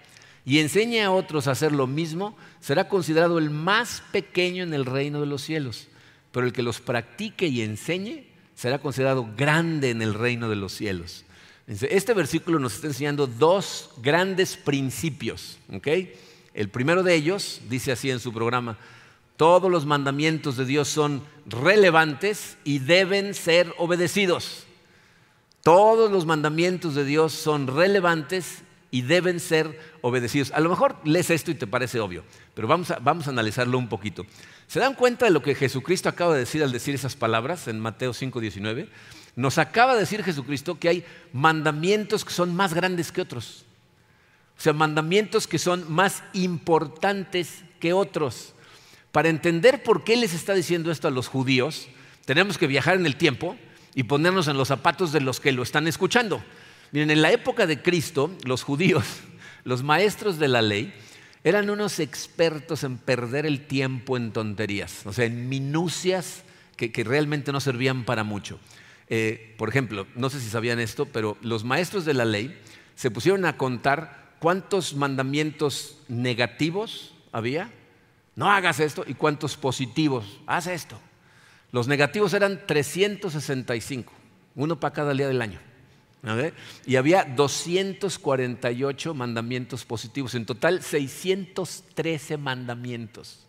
[0.46, 4.86] y enseñe a otros a hacer lo mismo, será considerado el más pequeño en el
[4.86, 5.88] reino de los cielos.
[6.32, 10.74] Pero el que los practique y enseñe será considerado grande en el reino de los
[10.74, 11.26] cielos.
[11.68, 15.58] Este versículo nos está enseñando dos grandes principios.
[16.54, 18.78] El primero de ellos dice así en su programa,
[19.38, 24.66] todos los mandamientos de Dios son relevantes y deben ser obedecidos.
[25.64, 28.60] Todos los mandamientos de Dios son relevantes
[28.96, 30.54] y deben ser obedecidos.
[30.54, 33.78] A lo mejor lees esto y te parece obvio, pero vamos a, vamos a analizarlo
[33.78, 34.26] un poquito.
[34.68, 37.82] ¿Se dan cuenta de lo que Jesucristo acaba de decir al decir esas palabras en
[37.82, 38.88] Mateo 5:19?
[39.36, 43.66] Nos acaba de decir Jesucristo que hay mandamientos que son más grandes que otros.
[44.58, 48.54] O sea, mandamientos que son más importantes que otros.
[49.12, 51.90] Para entender por qué les está diciendo esto a los judíos,
[52.24, 53.58] tenemos que viajar en el tiempo
[53.94, 56.42] y ponernos en los zapatos de los que lo están escuchando.
[56.92, 59.06] Miren, en la época de Cristo, los judíos,
[59.64, 60.94] los maestros de la ley,
[61.44, 66.44] eran unos expertos en perder el tiempo en tonterías, o sea, en minucias
[66.76, 68.60] que, realmente no servían para mucho.
[69.10, 72.60] Eh, por ejemplo, no sé si sabían esto, pero los maestros de la ley
[72.96, 77.72] se pusieron a contar cuántos mandamientos negativos había.
[78.36, 80.40] No hagas esto y cuántos positivos.
[80.48, 81.00] Haz esto.
[81.72, 84.12] Los negativos eran 365,
[84.56, 85.60] uno para cada día del año.
[86.86, 93.46] Y había 248 mandamientos positivos, en total 613 mandamientos.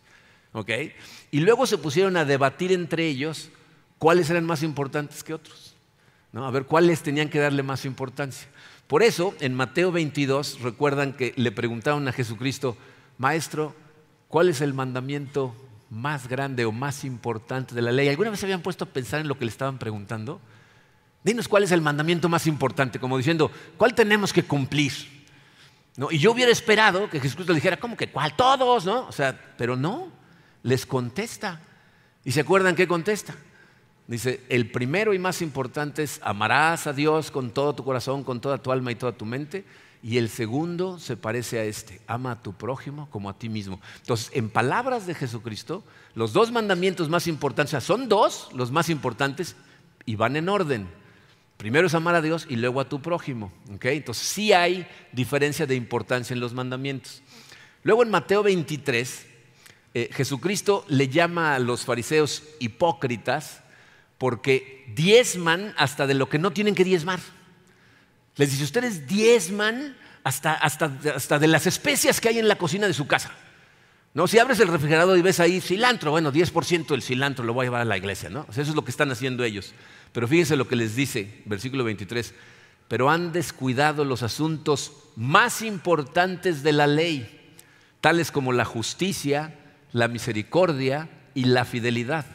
[1.31, 3.49] Y luego se pusieron a debatir entre ellos
[3.97, 5.75] cuáles eran más importantes que otros.
[6.33, 8.47] A ver cuáles tenían que darle más importancia.
[8.87, 12.77] Por eso, en Mateo 22, recuerdan que le preguntaron a Jesucristo,
[13.17, 13.75] Maestro,
[14.27, 15.55] ¿cuál es el mandamiento
[15.89, 18.07] más grande o más importante de la ley?
[18.07, 20.39] ¿Alguna vez se habían puesto a pensar en lo que le estaban preguntando?
[21.27, 24.93] Dinos cuál es el mandamiento más importante, como diciendo, ¿cuál tenemos que cumplir?
[26.09, 28.33] Y yo hubiera esperado que Jesús le dijera, ¿cómo que cuál?
[28.37, 29.05] Todos, ¿no?
[29.07, 30.07] O sea, pero no,
[30.63, 31.59] les contesta.
[32.23, 33.35] ¿Y se acuerdan qué contesta?
[34.07, 38.39] Dice, el primero y más importante es amarás a Dios con todo tu corazón, con
[38.39, 39.65] toda tu alma y toda tu mente.
[40.01, 43.81] Y el segundo se parece a este, ama a tu prójimo como a ti mismo.
[43.99, 45.83] Entonces, en palabras de Jesucristo,
[46.15, 49.57] los dos mandamientos más importantes, son dos los más importantes
[50.05, 50.87] y van en orden.
[51.57, 53.51] Primero es amar a Dios y luego a tu prójimo.
[53.81, 57.23] Entonces, sí hay diferencia de importancia en los mandamientos.
[57.83, 59.25] Luego en Mateo 23,
[59.93, 63.63] eh, Jesucristo le llama a los fariseos hipócritas
[64.17, 67.19] porque diezman hasta de lo que no tienen que diezmar.
[68.35, 72.93] Les dice, ustedes diezman hasta, hasta, de las especias que hay en la cocina de
[72.93, 73.31] su casa.
[74.17, 74.25] ¿No?
[74.25, 77.67] Si abres el refrigerador y ves ahí cilantro, bueno, 10% del cilantro lo voy a
[77.67, 78.47] llevar a la iglesia, ¿no?
[78.49, 79.75] eso es lo que están haciendo ellos.
[80.11, 82.33] Pero fíjense lo que les dice, versículo 23,
[82.87, 87.53] pero han descuidado los asuntos más importantes de la ley,
[88.01, 89.53] tales como la justicia,
[89.91, 92.25] la misericordia y la fidelidad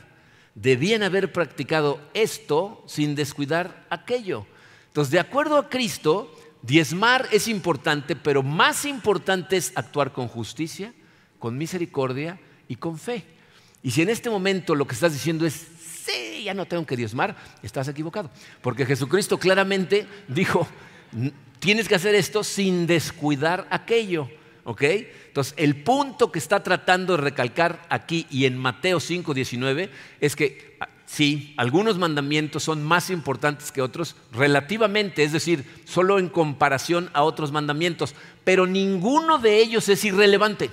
[0.54, 4.46] debían haber practicado esto sin descuidar aquello.
[4.86, 10.94] Entonces, de acuerdo a Cristo, diezmar es importante, pero más importante es actuar con justicia,
[11.42, 13.24] con misericordia y con fe.
[13.82, 15.66] Y si en este momento lo que estás diciendo es,
[16.06, 18.30] sí, ya no tengo que diezmar, estás equivocado.
[18.60, 20.68] Porque Jesucristo claramente dijo,
[21.58, 24.28] tienes que hacer esto sin descuidar aquello.
[24.62, 24.82] ¿Ok?
[24.82, 30.36] Entonces, el punto que está tratando de recalcar aquí y en Mateo 5, 19 es
[30.36, 36.28] que ah, sí, algunos mandamientos son más importantes que otros relativamente, es decir, solo en
[36.28, 40.70] comparación a otros mandamientos, pero ninguno de ellos es irrelevante.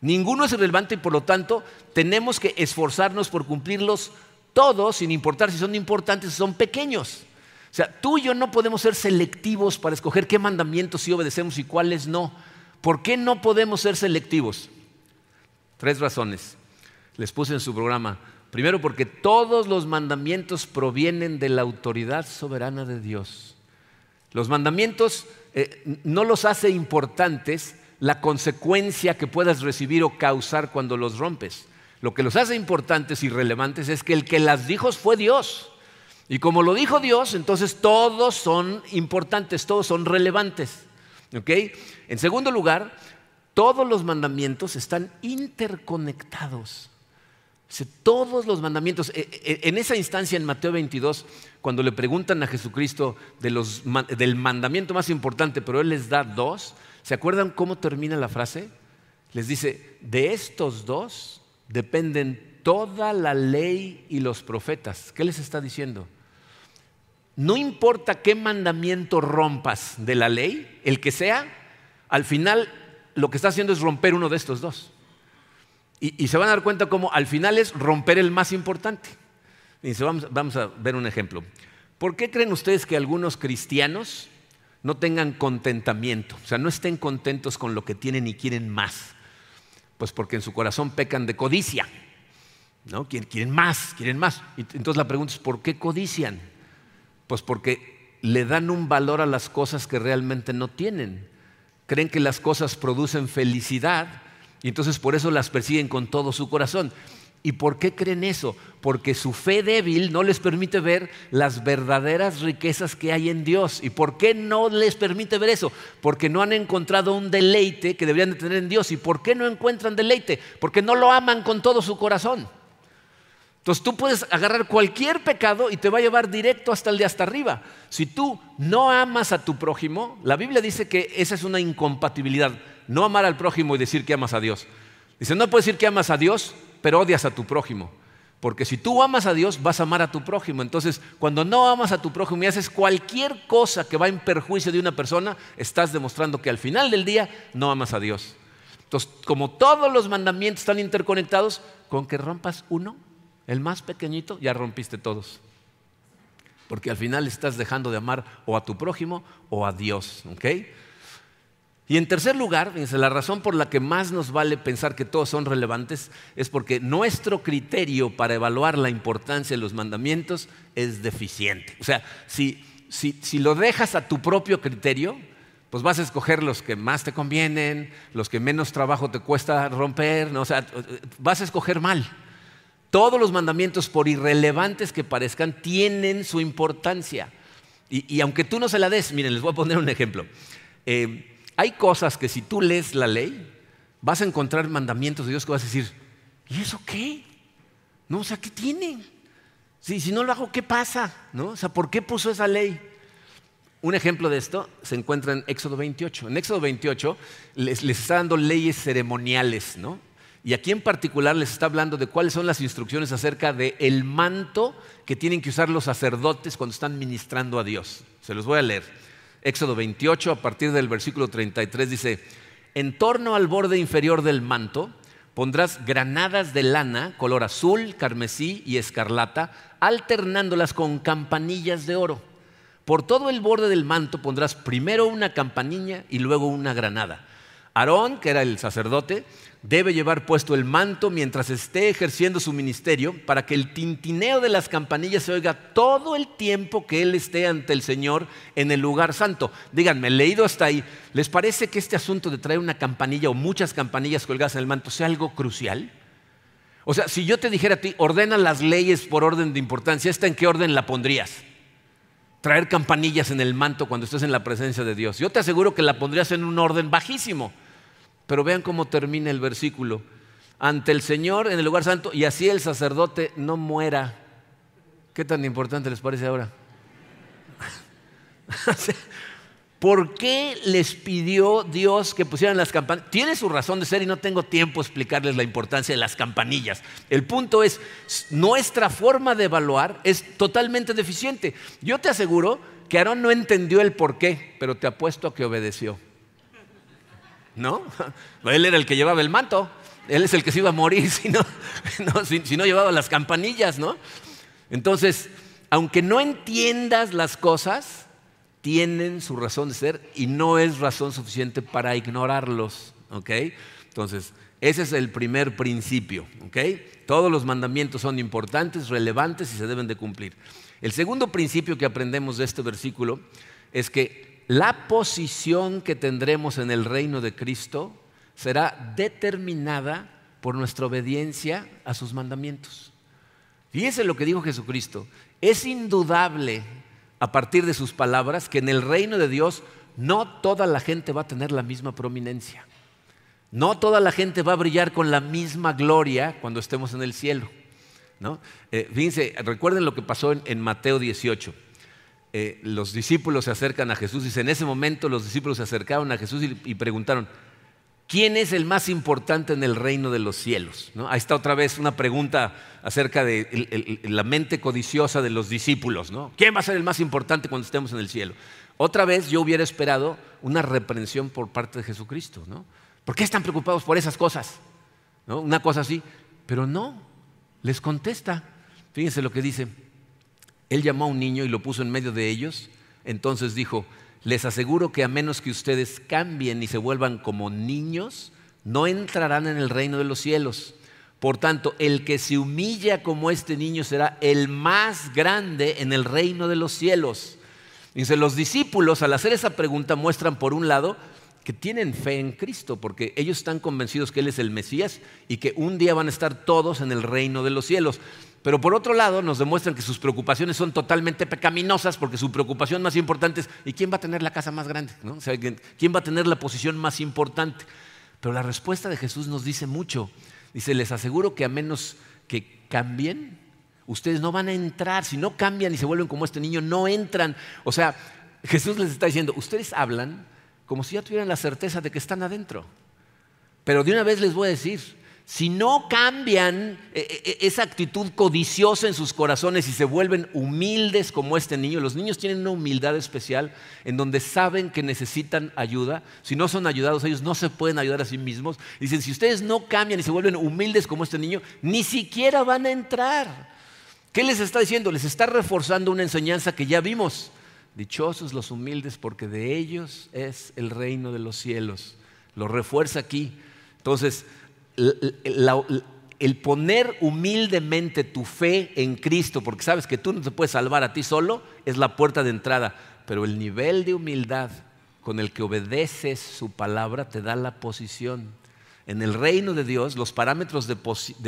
[0.00, 4.12] Ninguno es irrelevante y por lo tanto tenemos que esforzarnos por cumplirlos
[4.52, 7.22] todos, sin importar si son importantes o son pequeños.
[7.70, 11.58] O sea, tú y yo no podemos ser selectivos para escoger qué mandamientos sí obedecemos
[11.58, 12.32] y cuáles no
[12.80, 14.70] ¿Por qué no podemos ser selectivos?
[15.78, 16.56] Tres razones.
[17.16, 18.18] Les puse en su programa.
[18.50, 23.56] Primero, porque todos los mandamientos provienen de la autoridad soberana de Dios.
[24.32, 30.96] Los mandamientos eh, no los hace importantes la consecuencia que puedas recibir o causar cuando
[30.96, 31.66] los rompes.
[32.00, 35.70] Lo que los hace importantes y relevantes es que el que las dijo fue Dios.
[36.28, 40.84] Y como lo dijo Dios, entonces todos son importantes, todos son relevantes.
[41.32, 42.96] En segundo lugar,
[43.54, 46.90] todos los mandamientos están interconectados.
[48.02, 51.26] Todos los mandamientos, e, e, en esa instancia en Mateo 22,
[51.60, 57.14] cuando le preguntan a Jesucristo del mandamiento más importante, pero Él les da dos, ¿se
[57.14, 58.68] acuerdan cómo termina la frase?
[59.32, 65.12] Les dice, de estos dos dependen toda la ley y los profetas.
[65.12, 66.06] ¿Qué les está diciendo?
[67.38, 71.46] no importa qué mandamiento rompas de la ley, el que sea,
[72.08, 72.68] al final
[73.14, 74.90] lo que está haciendo es romper uno de estos dos.
[76.00, 79.10] Y, se van a dar cuenta cómo al final es romper el más importante.
[80.00, 81.44] vamos, vamos a ver un ejemplo.
[81.98, 84.28] ¿Por qué creen ustedes que algunos cristianos
[84.88, 86.34] no tengan contentamiento?
[86.42, 89.14] O sea, no estén contentos con lo que tienen y quieren más.
[89.98, 91.86] Pues porque en su corazón pecan de codicia.
[92.86, 93.06] ¿no?
[93.06, 94.40] Quieren más, quieren más.
[94.56, 96.40] Entonces la pregunta es, ¿por qué codician?
[97.26, 101.28] Pues porque le dan un valor a las cosas que realmente no tienen.
[101.86, 104.22] Creen que las cosas producen felicidad
[104.62, 106.94] y entonces por eso las persiguen con todo su corazón.
[107.42, 108.56] ¿Y por qué creen eso?
[108.80, 113.80] Porque su fe débil no les permite ver las verdaderas riquezas que hay en Dios.
[113.82, 115.72] ¿Y por qué no les permite ver eso?
[116.00, 118.90] Porque no han encontrado un deleite que deberían de tener en Dios.
[118.90, 120.38] ¿Y por qué no encuentran deleite?
[120.60, 122.48] Porque no lo aman con todo su corazón.
[123.58, 127.04] Entonces tú puedes agarrar cualquier pecado y te va a llevar directo hasta el de
[127.04, 127.62] hasta arriba.
[127.90, 132.52] Si tú no amas a tu prójimo, la Biblia dice que esa es una incompatibilidad.
[132.86, 134.66] No amar al prójimo y decir que amas a Dios.
[135.20, 137.90] Dice, no puedes decir que amas a Dios, pero odias a tu prójimo.
[138.40, 140.62] Porque si tú amas a Dios, vas a amar a tu prójimo.
[140.62, 144.70] Entonces, cuando no amas a tu prójimo y haces cualquier cosa que va en perjuicio
[144.70, 148.36] de una persona, estás demostrando que al final del día no amas a Dios.
[148.84, 152.96] Entonces, como todos los mandamientos están interconectados, con que rompas uno,
[153.46, 155.40] el más pequeñito, ya rompiste todos.
[156.68, 160.22] Porque al final estás dejando de amar o a tu prójimo o a Dios.
[161.88, 165.30] Y en tercer lugar, la razón por la que más nos vale pensar que todos
[165.30, 171.74] son relevantes es porque nuestro criterio para evaluar la importancia de los mandamientos es deficiente.
[171.80, 175.16] O sea, si, si lo dejas a tu propio criterio,
[175.70, 179.68] pues vas a escoger los que más te convienen, los que menos trabajo te cuesta
[179.68, 180.42] romper, ¿no?
[180.42, 180.66] o sea,
[181.18, 182.08] vas a escoger mal.
[182.90, 187.30] Todos los mandamientos, por irrelevantes que parezcan, tienen su importancia.
[187.90, 190.26] Y, aunque tú no se la des, miren, les voy a poner un ejemplo.
[190.84, 193.52] Eh, hay cosas que si tú lees la ley,
[194.00, 195.90] vas a encontrar mandamientos de Dios que vas a decir,
[196.48, 197.24] ¿y eso qué?
[198.08, 199.02] No, o sea, ¿qué tiene?
[199.80, 201.12] Si, si no lo hago, ¿qué pasa?
[201.32, 201.48] ¿No?
[201.48, 202.80] O sea, ¿por qué puso esa ley?
[203.82, 206.28] Un ejemplo de esto se encuentra en Éxodo 28.
[206.28, 207.16] En Éxodo 28
[207.56, 209.98] les, está dando leyes ceremoniales, ¿no?
[210.44, 214.04] Y aquí en particular les está hablando de cuáles son las instrucciones acerca del el
[214.04, 218.04] manto que tienen que usar los sacerdotes cuando están ministrando a Dios.
[218.22, 219.07] Se los voy a leer.
[219.42, 222.20] Éxodo 28, a partir del versículo 33, dice,
[222.74, 224.90] en torno al borde inferior del manto
[225.34, 232.20] pondrás granadas de lana color azul, carmesí y escarlata, alternándolas con campanillas de oro.
[232.84, 237.24] Por todo el borde del manto pondrás primero una campanilla y luego una granada.
[237.74, 239.24] Aarón, que era el sacerdote,
[239.62, 244.48] debe llevar puesto el manto mientras esté ejerciendo su ministerio para que el tintineo de
[244.48, 248.80] las campanillas se oiga todo el tiempo que él esté ante el Señor en el
[248.80, 249.50] lugar santo.
[249.72, 253.74] Díganme, leído hasta ahí, ¿les parece que este asunto de traer una campanilla o muchas
[253.74, 255.90] campanillas colgadas en el manto sea algo crucial?
[256.84, 260.10] O sea, si yo te dijera a ti, ordena las leyes por orden de importancia,
[260.10, 261.42] ¿esta en qué orden la pondrías?
[262.40, 265.18] traer campanillas en el manto cuando estés en la presencia de Dios.
[265.18, 267.52] Yo te aseguro que la pondrías en un orden bajísimo.
[268.28, 270.02] Pero vean cómo termina el versículo.
[270.58, 274.16] Ante el Señor en el lugar santo y así el sacerdote no muera.
[275.14, 276.52] ¿Qué tan importante les parece ahora?
[279.78, 283.10] ¿Por qué les pidió Dios que pusieran las campanillas?
[283.10, 286.14] Tiene su razón de ser y no tengo tiempo de explicarles la importancia de las
[286.14, 286.82] campanillas.
[287.08, 287.80] El punto es,
[288.28, 291.54] nuestra forma de evaluar es totalmente deficiente.
[291.80, 292.60] Yo te aseguro
[292.90, 295.98] que Aarón no entendió el por qué, pero te apuesto a que obedeció.
[297.58, 297.82] ¿No?
[298.44, 299.68] Él era el que llevaba el manto.
[300.08, 301.44] Él es el que se iba a morir si no,
[302.24, 303.96] si no llevaba las campanillas, ¿no?
[304.70, 305.28] Entonces,
[305.68, 308.06] aunque no entiendas las cosas,
[308.62, 312.94] tienen su razón de ser y no es razón suficiente para ignorarlos.
[313.10, 316.26] Entonces, ese es el primer principio.
[317.06, 320.36] Todos los mandamientos son importantes, relevantes y se deben de cumplir.
[320.80, 323.20] El segundo principio que aprendemos de este versículo
[323.72, 327.92] es que la posición que tendremos en el reino de Cristo
[328.34, 332.92] será determinada por nuestra obediencia a sus mandamientos.
[333.70, 335.06] Fíjense lo que dijo Jesucristo.
[335.40, 336.62] Es indudable
[337.20, 339.62] a partir de sus palabras que en el reino de Dios
[339.96, 342.66] no toda la gente va a tener la misma prominencia.
[343.50, 347.12] No toda la gente va a brillar con la misma gloria cuando estemos en el
[347.12, 347.50] cielo.
[348.20, 348.40] ¿no?
[348.72, 351.54] Eh, fíjense, recuerden lo que pasó en, Mateo 18.
[352.32, 356.12] Eh, los discípulos se acercan a Jesús y en ese momento los discípulos se acercaron
[356.12, 357.26] a Jesús y preguntaron,
[358.08, 360.90] ¿Quién es el más importante en el reino de los cielos?
[361.10, 366.10] Ahí está otra vez una pregunta acerca de la mente codiciosa de los discípulos.
[366.10, 366.32] ¿no?
[366.34, 368.32] ¿Quién va a ser el más importante cuando estemos en el cielo?
[368.78, 372.44] Otra vez yo hubiera esperado una reprensión por parte de Jesucristo.
[372.46, 372.64] ¿no?
[373.04, 374.58] ¿Por qué están preocupados por esas cosas?
[375.26, 376.02] Una cosa así.
[376.46, 376.98] Pero no,
[377.60, 378.42] les contesta.
[378.94, 379.68] Fíjense lo que dice.
[380.70, 382.68] Él llamó a un niño y lo puso en medio de ellos.
[383.04, 383.86] Entonces dijo,
[384.24, 388.32] les aseguro que a menos que ustedes cambien y se vuelvan como niños,
[388.64, 390.74] no entrarán en el reino de los cielos.
[391.20, 396.04] Por tanto, el que se humilla como este niño será el más grande en el
[396.04, 397.38] reino de los cielos.
[397.94, 400.96] Dice, los discípulos al hacer esa pregunta muestran por un lado
[401.42, 405.38] que tienen fe en Cristo, porque ellos están convencidos que Él es el Mesías y
[405.38, 408.00] que un día van a estar todos en el reino de los cielos.
[408.42, 412.82] Pero por otro lado nos demuestran que sus preocupaciones son totalmente pecaminosas porque su preocupación
[412.82, 414.92] más importante es ¿y quién va a tener la casa más grande?
[415.76, 417.64] ¿Quién va a tener la posición más importante?
[418.20, 420.10] Pero la respuesta de Jesús nos dice mucho.
[420.54, 423.38] Dice, les aseguro que a menos que cambien,
[423.86, 425.04] ustedes no van a entrar.
[425.04, 427.36] Si no cambian y se vuelven como este niño, no entran.
[427.64, 427.96] O sea,
[428.44, 430.26] Jesús les está diciendo, ustedes hablan
[430.66, 432.64] como si ya tuvieran la certeza de que están adentro.
[433.64, 434.80] Pero de una vez les voy a decir,
[435.28, 441.12] si no cambian eh, eh, esa actitud codiciosa en sus corazones y se vuelven humildes
[441.12, 443.52] como este niño, los niños tienen una humildad especial
[443.84, 446.02] en donde saben que necesitan ayuda.
[446.22, 448.58] Si no son ayudados, ellos no se pueden ayudar a sí mismos.
[448.80, 452.64] Dicen, si ustedes no cambian y se vuelven humildes como este niño, ni siquiera van
[452.64, 453.54] a entrar.
[454.12, 454.90] ¿Qué les está diciendo?
[454.90, 457.32] Les está reforzando una enseñanza que ya vimos.
[457.74, 461.96] Dichosos los humildes porque de ellos es el reino de los cielos.
[462.34, 463.34] Lo refuerza aquí.
[463.76, 464.24] Entonces,
[466.18, 470.82] el poner humildemente tu fe en Cristo, porque sabes que tú no te puedes salvar
[470.82, 472.74] a ti solo, es la puerta de entrada.
[473.06, 474.50] Pero el nivel de humildad
[475.00, 478.28] con el que obedeces su palabra te da la posición.
[478.86, 480.76] En el reino de Dios, los parámetros de,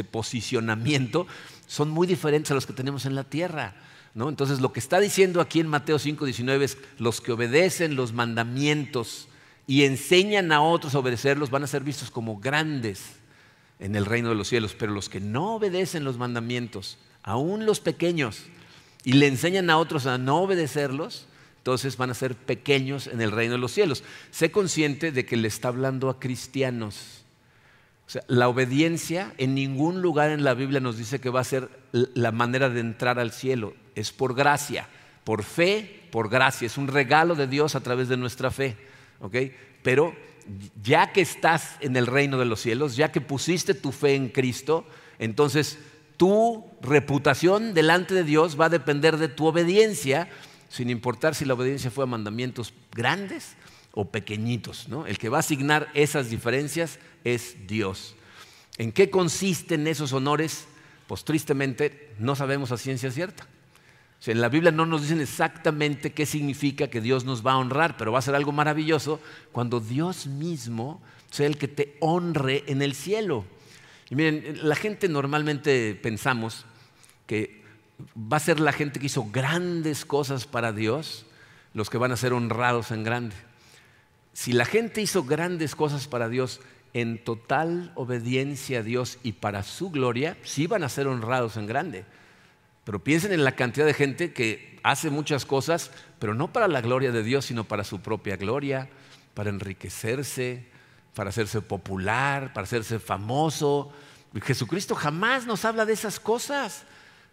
[0.05, 1.27] posicionamiento
[1.67, 3.75] son muy diferentes a los que tenemos en la tierra.
[4.15, 4.29] ¿no?
[4.29, 9.29] Entonces, lo que está diciendo aquí en Mateo 5:19 es: los que obedecen los mandamientos
[9.67, 13.20] y enseñan a otros a obedecerlos van a ser vistos como grandes
[13.81, 17.81] en el reino de los cielos, pero los que no obedecen los mandamientos, aún los
[17.81, 18.45] pequeños,
[19.05, 21.27] y le enseñan a otros a no obedecerlos,
[21.57, 24.03] entonces van a ser pequeños en el reino de los cielos.
[24.31, 27.25] Sé consciente de que le está hablando a cristianos.
[28.27, 32.33] La obediencia en ningún lugar en la Biblia nos dice que va a ser la
[32.33, 33.75] manera de entrar al cielo.
[33.95, 34.89] Es por gracia,
[35.23, 36.67] por fe, por gracia.
[36.67, 38.77] Es un regalo de Dios a través de nuestra fe.
[39.83, 40.15] Pero
[40.83, 44.29] ya que estás en el reino de los cielos, ya que pusiste tu fe en
[44.29, 44.87] Cristo,
[45.19, 45.79] entonces
[46.17, 50.29] tu reputación delante de Dios va a depender de tu obediencia,
[50.69, 53.57] sin importar si la obediencia fue a mandamientos grandes
[53.93, 54.89] o pequeñitos.
[55.07, 58.17] El que va a asignar esas diferencias es Dios.
[58.79, 60.67] ¿En qué consisten esos honores?
[61.07, 63.47] Pues tristemente no sabemos a ciencia cierta
[64.27, 67.97] en la Biblia no nos dicen exactamente qué significa que Dios nos va a honrar,
[67.97, 69.21] pero va a ser algo maravilloso
[69.53, 71.01] cuando Dios mismo
[71.31, 73.45] sea el que te honre en el cielo.
[74.11, 76.67] Y miren, la gente normalmente pensamos
[77.27, 77.63] que
[78.17, 81.27] va a ser la gente que hizo grandes cosas para Dios
[81.73, 83.37] los que van a ser honrados en grande.
[84.33, 86.61] Si la gente hizo grandes cosas para Dios
[86.93, 91.67] en total obediencia a Dios y para su gloria, sí van a ser honrados en
[91.67, 92.05] grande.
[92.91, 96.81] Pero piensen en la cantidad de gente que hace muchas cosas, pero no para la
[96.81, 98.89] gloria de Dios, sino para su propia gloria,
[99.33, 100.65] para enriquecerse,
[101.15, 103.93] para hacerse popular, para hacerse famoso.
[104.43, 106.83] Jesucristo jamás nos habla de esas cosas.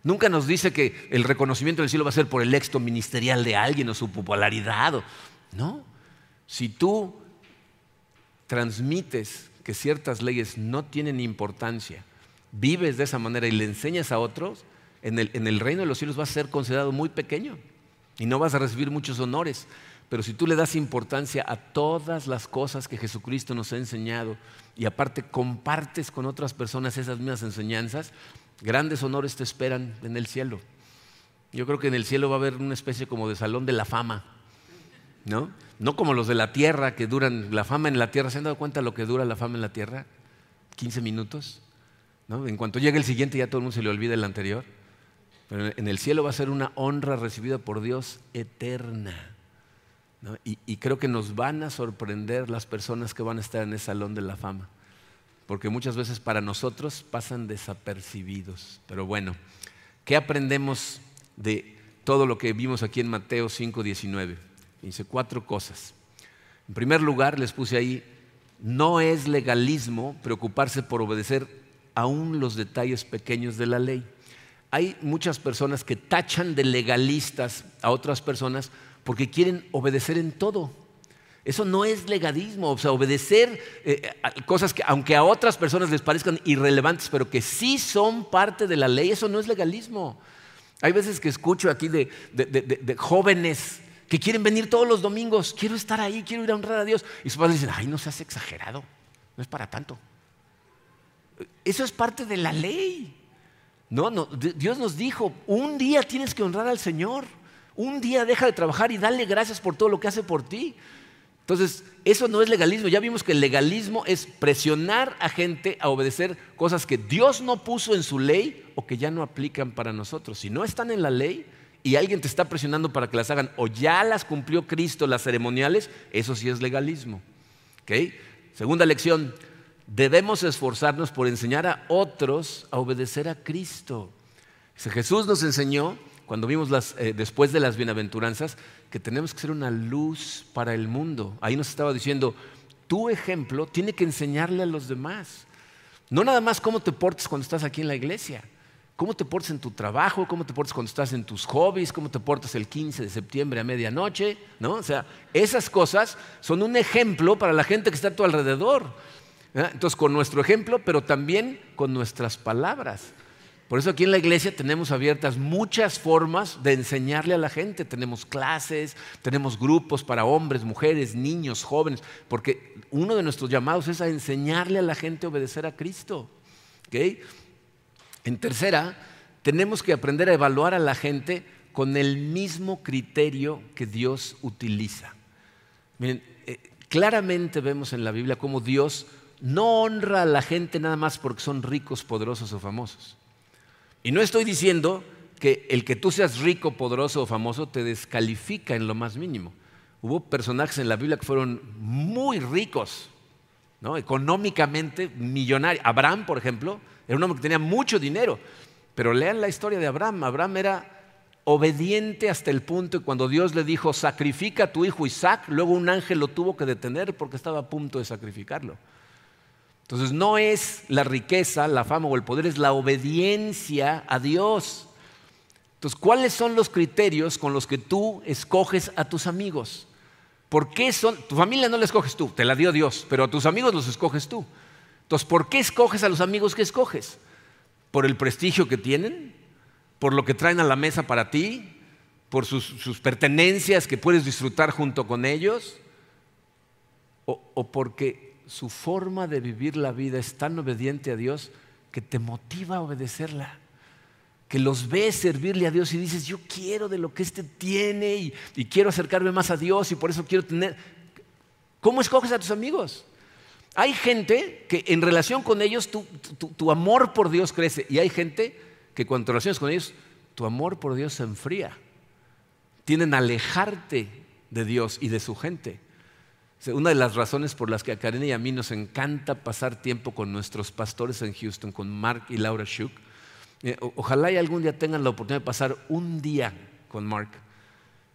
[0.04, 3.44] Nunca nos dice que el reconocimiento del cielo va a ser por el éxito ministerial
[3.44, 5.02] de alguien o su popularidad.
[5.54, 5.84] No.
[6.46, 7.16] Si tú
[8.46, 12.04] transmites que ciertas leyes no tienen importancia,
[12.52, 14.64] vives de esa manera y le enseñas a otros,
[15.02, 17.58] en el, reino de los cielos vas a ser considerado muy pequeño
[18.18, 19.68] y no vas a recibir muchos honores.
[20.10, 24.38] Pero si tú le das importancia a todas las cosas que Jesucristo nos ha enseñado
[24.76, 28.14] y aparte compartes con otras personas esas mismas enseñanzas,
[28.62, 30.60] grandes honores te esperan en el cielo.
[31.52, 33.74] Yo creo que en el cielo va a haber una especie como de salón de
[33.74, 34.26] la fama,
[35.26, 35.52] ¿no?
[35.80, 38.30] No como los de la tierra que duran la fama en la tierra.
[38.30, 40.06] ¿Se han dado cuenta lo que dura la fama en la tierra?
[40.76, 41.62] 15 minutos.
[42.28, 42.48] ¿no?
[42.48, 44.64] En cuanto llegue el siguiente ya todo el mundo se le olvida el anterior.
[45.50, 49.16] Pero en el cielo va a ser una honra recibida por Dios eterna.
[50.44, 53.86] Y, creo que nos van a sorprender las personas que van a estar en ese
[53.86, 54.68] salón de la fama.
[55.46, 58.82] Porque muchas veces para nosotros pasan desapercibidos.
[58.88, 59.36] Pero bueno,
[60.04, 61.00] ¿qué aprendemos
[61.38, 64.38] de todo lo que vimos aquí en Mateo 5, 19?
[64.82, 65.94] Dice cuatro cosas.
[66.68, 68.04] En primer lugar, les puse ahí,
[68.60, 71.48] no es legalismo preocuparse por obedecer
[71.96, 74.04] aún los detalles pequeños de la ley
[74.72, 78.72] hay muchas personas que tachan de legalistas a otras personas
[79.04, 80.72] porque quieren obedecer en todo.
[81.46, 84.12] Eso no es legalismo, o sea, obedecer eh,
[84.46, 88.76] cosas que aunque a otras personas les parezcan irrelevantes, pero que sí son parte de
[88.76, 90.20] la ley, eso no es legalismo.
[90.82, 95.76] Hay veces que escucho aquí de, de jóvenes que quieren venir todos los domingos, quiero
[95.76, 97.04] estar ahí, quiero ir a honrar a Dios.
[97.24, 98.84] Y sus padres dicen, ay, no seas exagerado,
[99.36, 99.98] no es para tanto.
[101.64, 103.14] Eso es parte de la ley.
[103.90, 107.26] No, no, Dios nos dijo, un día tienes que honrar al Señor,
[107.76, 110.76] un día deja de trabajar y dale gracias por todo lo que hace por ti.
[111.42, 112.90] Entonces, eso no es legalismo.
[112.90, 117.64] Ya vimos que el legalismo es presionar a gente a obedecer cosas que Dios no
[117.64, 120.40] puso en su ley o que ya no aplican para nosotros.
[120.40, 121.46] Si no están en la ley
[121.84, 125.24] y alguien te está presionando para que las hagan o ya las cumplió Cristo, las
[125.24, 127.22] ceremoniales, eso sí es legalismo.
[128.54, 129.34] Segunda lección,
[129.88, 134.10] debemos esforzarnos por enseñar a otros a obedecer a Cristo.
[134.76, 138.58] Jesús nos enseñó, cuando vimos las, eh, después de las bienaventuranzas,
[138.92, 141.36] que tenemos que ser una luz para el mundo.
[141.42, 142.36] Ahí nos estaba diciendo,
[142.88, 145.48] tu ejemplo tiene que enseñarle a los demás.
[146.10, 148.44] No nada más cómo te portas cuando estás aquí en la iglesia.
[148.96, 150.28] ¿Cómo te portas en tu trabajo?
[150.28, 151.94] ¿Cómo te portas cuando estás en tus hobbies?
[151.94, 154.38] ¿Cómo te portas el 15 de septiembre a medianoche?
[154.60, 154.74] ¿No?
[154.74, 158.92] O sea, esas cosas son un ejemplo para la gente que está a tu alrededor.
[159.66, 163.14] Entonces, con nuestro ejemplo, pero también con nuestras palabras.
[163.68, 167.84] Por eso aquí en la iglesia tenemos abiertas muchas formas de enseñarle a la gente.
[167.84, 174.00] Tenemos clases, tenemos grupos para hombres, mujeres, niños, jóvenes, porque uno de nuestros llamados es
[174.00, 176.30] a enseñarle a la gente a obedecer a Cristo.
[176.88, 177.20] ¿Okay?
[178.24, 178.96] En tercera,
[179.42, 181.44] tenemos que aprender a evaluar a la gente
[181.74, 185.14] con el mismo criterio que Dios utiliza.
[185.98, 189.08] Miren, eh, claramente vemos en la Biblia cómo Dios
[189.40, 193.18] no honra a la gente nada más porque son ricos, poderosos o famosos.
[194.04, 195.04] Y no estoy diciendo
[195.40, 199.54] que el que tú seas rico, poderoso o famoso te descalifica en lo más mínimo.
[200.02, 203.10] Hubo personajes en la Biblia que fueron muy ricos,
[203.82, 203.98] ¿no?
[203.98, 205.86] económicamente millonarios.
[205.86, 208.40] Abraham, por ejemplo, era un hombre que tenía mucho dinero.
[208.96, 210.24] Pero lean la historia de Abraham.
[210.24, 210.98] Abraham era
[211.44, 215.72] obediente hasta el punto que cuando Dios le dijo, sacrifica a tu hijo Isaac, luego
[215.72, 218.78] un ángel lo tuvo que detener porque estaba a punto de sacrificarlo.
[219.88, 224.86] Entonces no es la riqueza, la fama o el poder, es la obediencia a Dios.
[225.76, 229.88] Entonces, ¿cuáles son los criterios con los que tú escoges a tus amigos?
[230.50, 231.16] ¿Por qué son?
[231.30, 233.88] Tu familia no la escoges tú, te la dio Dios, pero a tus amigos los
[233.88, 234.46] escoges tú.
[235.04, 237.18] Entonces, ¿por qué escoges a los amigos que escoges?
[237.92, 239.34] ¿Por el prestigio que tienen?
[240.00, 241.78] ¿Por lo que traen a la mesa para ti?
[242.28, 245.78] ¿Por sus, pertenencias que puedes disfrutar junto con ellos?
[247.24, 251.52] ¿O, ¿O porque su forma de vivir la vida es tan obediente a Dios
[251.92, 253.60] que te motiva a obedecerla?
[254.48, 258.34] que los ves servirle a Dios y dices, yo quiero de lo que éste tiene
[258.56, 260.76] y, quiero acercarme más a Dios y por eso quiero tener...
[261.82, 263.06] ¿Cómo escoges a tus amigos?
[263.76, 268.60] Hay gente que en relación con ellos tu, amor por Dios crece y hay gente
[268.96, 269.94] que cuando te relacionas con ellos
[270.34, 271.78] tu amor por Dios se enfría.
[272.86, 274.08] Tienen a alejarte
[274.50, 275.80] de Dios y de su gente.
[276.66, 279.82] Una de las razones por las que a Karen y a mí nos encanta pasar
[279.82, 282.92] tiempo con nuestros pastores en Houston, con Mark y Laura Shook,
[283.64, 286.54] eh, ojalá y algún día tengan la oportunidad de pasar un día
[286.90, 287.30] con Mark.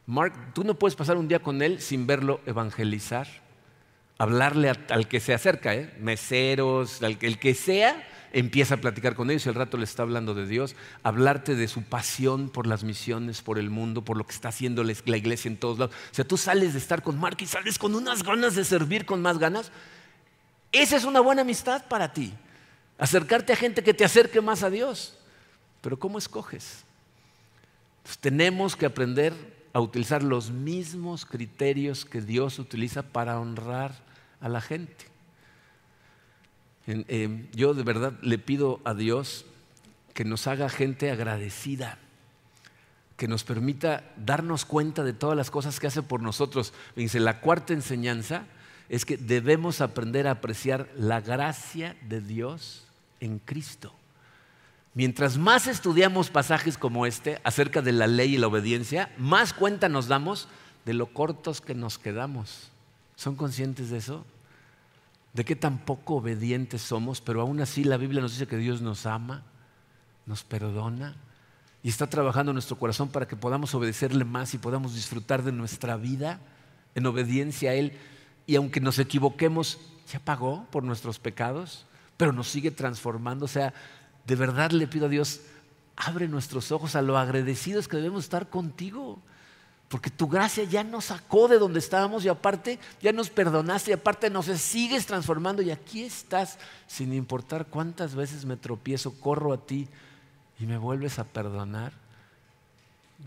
[0.07, 3.29] Mark, tú no puedes pasar un día con él sin verlo evangelizar
[4.23, 5.93] hablarle al que se acerca, ¿eh?
[5.99, 10.03] meseros, al, el que sea, empieza a platicar con ellos y al rato le está
[10.03, 14.27] hablando de Dios, hablarte de su pasión por las misiones, por el mundo, por lo
[14.27, 15.95] que está haciendo la iglesia en todos lados.
[16.11, 19.05] O sea, tú sales de estar con Mark y sales con unas ganas de servir
[19.05, 19.71] con más ganas.
[20.73, 22.33] Esa es una buena amistad para ti.
[22.99, 25.19] Acercarte a gente que te acerque más a Dios.
[25.83, 26.85] Pero ¿cómo escoges?
[28.03, 29.35] Pues tenemos que aprender
[29.75, 33.93] a utilizar los mismos criterios que Dios utiliza para honrar
[34.41, 35.12] a la gente.
[36.87, 39.45] Eh, yo de verdad le pido a Dios
[40.15, 41.99] que nos haga gente agradecida,
[43.17, 46.73] que nos permita darnos cuenta de todas las cosas que hace por nosotros.
[46.97, 48.45] Dice, la cuarta enseñanza
[48.89, 52.85] es que debemos aprender a apreciar la gracia de Dios
[53.21, 53.95] en Cristo.
[54.95, 59.89] Mientras más estudiamos pasajes como este acerca de la ley y la obediencia, más cuenta
[59.89, 60.49] nos damos
[60.85, 62.71] de lo cortos que nos quedamos.
[63.17, 64.27] ¿Son conscientes de eso?
[65.33, 68.83] De qué tan poco obedientes somos, pero aún así la Biblia nos dice que Dios
[68.83, 69.45] nos ama,
[70.27, 71.17] nos perdona
[71.83, 75.53] y está trabajando en nuestro corazón para que podamos obedecerle más y podamos disfrutar de
[75.53, 76.39] nuestra vida
[76.95, 77.93] en obediencia a Él.
[78.47, 79.81] Y aunque nos equivoquemos,
[80.13, 83.47] ya pagó por nuestros pecados, pero nos sigue transformando.
[83.47, 83.75] O sea,
[84.27, 85.41] de verdad le pido a Dios,
[85.97, 89.21] abre nuestros ojos a lo agradecidos que debemos estar contigo.
[89.93, 93.93] Porque tu gracia ya nos sacó de donde estábamos y aparte ya nos perdonaste y
[93.93, 99.59] aparte nos sigues transformando y aquí estás sin importar cuántas veces me tropiezo, corro a
[99.59, 99.89] ti
[100.59, 101.93] y me vuelves a perdonar.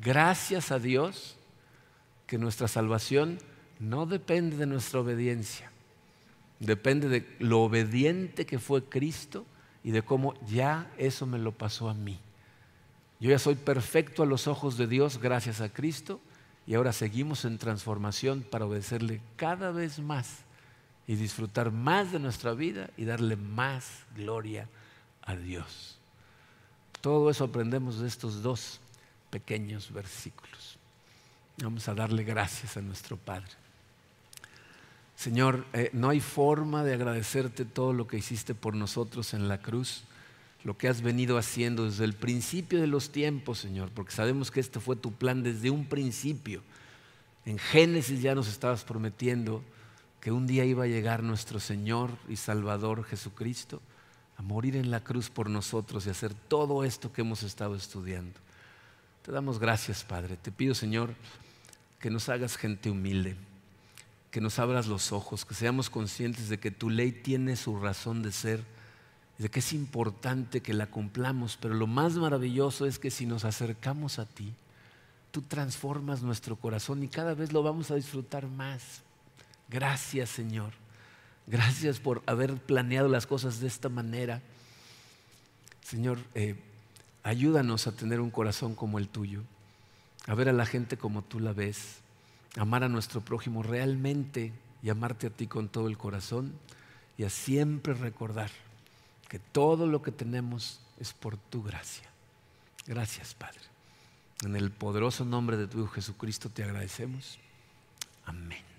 [0.01, 1.35] Gracias a Dios
[2.25, 3.37] que nuestra salvación
[3.79, 5.71] no depende de nuestra obediencia,
[6.59, 9.45] depende de lo obediente que fue Cristo
[9.83, 12.19] y de cómo ya eso me lo pasó a mí.
[13.19, 16.19] Yo ya soy perfecto a los ojos de Dios gracias a Cristo
[16.67, 20.39] y ahora seguimos en transformación para obedecerle cada vez más
[21.07, 24.67] y disfrutar más de nuestra vida y darle más gloria
[25.21, 25.97] a Dios.
[27.01, 28.79] Todo eso aprendemos de estos dos
[29.29, 30.77] pequeños versículos.
[31.61, 33.51] Vamos a darle gracias a nuestro Padre.
[35.15, 39.59] Señor, eh, no hay forma de agradecerte todo lo que hiciste por nosotros en la
[39.59, 40.03] cruz,
[40.65, 44.59] lo que has venido haciendo desde el principio de los tiempos, Señor, porque sabemos que
[44.59, 46.63] este fue tu plan desde un principio.
[47.45, 49.63] En Génesis ya nos estabas prometiendo
[50.19, 53.79] que un día iba a llegar nuestro Señor y Salvador Jesucristo
[54.37, 58.39] a morir en la cruz por nosotros y hacer todo esto que hemos estado estudiando.
[59.21, 60.35] Te damos gracias, Padre.
[60.35, 61.13] Te pido, Señor,
[61.99, 63.35] que nos hagas gente humilde,
[64.31, 68.23] que nos abras los ojos, que seamos conscientes de que tu ley tiene su razón
[68.23, 68.63] de ser,
[69.37, 73.43] de que es importante que la cumplamos, pero lo más maravilloso es que si nos
[73.43, 74.53] acercamos a ti,
[75.31, 79.01] tú transformas nuestro corazón y cada vez lo vamos a disfrutar más.
[79.67, 80.71] Gracias, Señor.
[81.47, 84.41] Gracias por haber planeado las cosas de esta manera.
[85.81, 86.55] Señor, eh,
[87.23, 89.43] ayúdanos a tener un corazón como el tuyo,
[90.27, 91.97] a ver a la gente como tú la ves,
[92.55, 96.53] amar a nuestro prójimo realmente y amarte a ti con todo el corazón
[97.17, 98.49] y a siempre recordar
[99.27, 102.07] que todo lo que tenemos es por tu gracia.
[102.85, 103.61] Gracias, Padre.
[104.43, 107.39] En el poderoso nombre de tu Hijo Jesucristo te agradecemos.
[108.25, 108.74] Amén.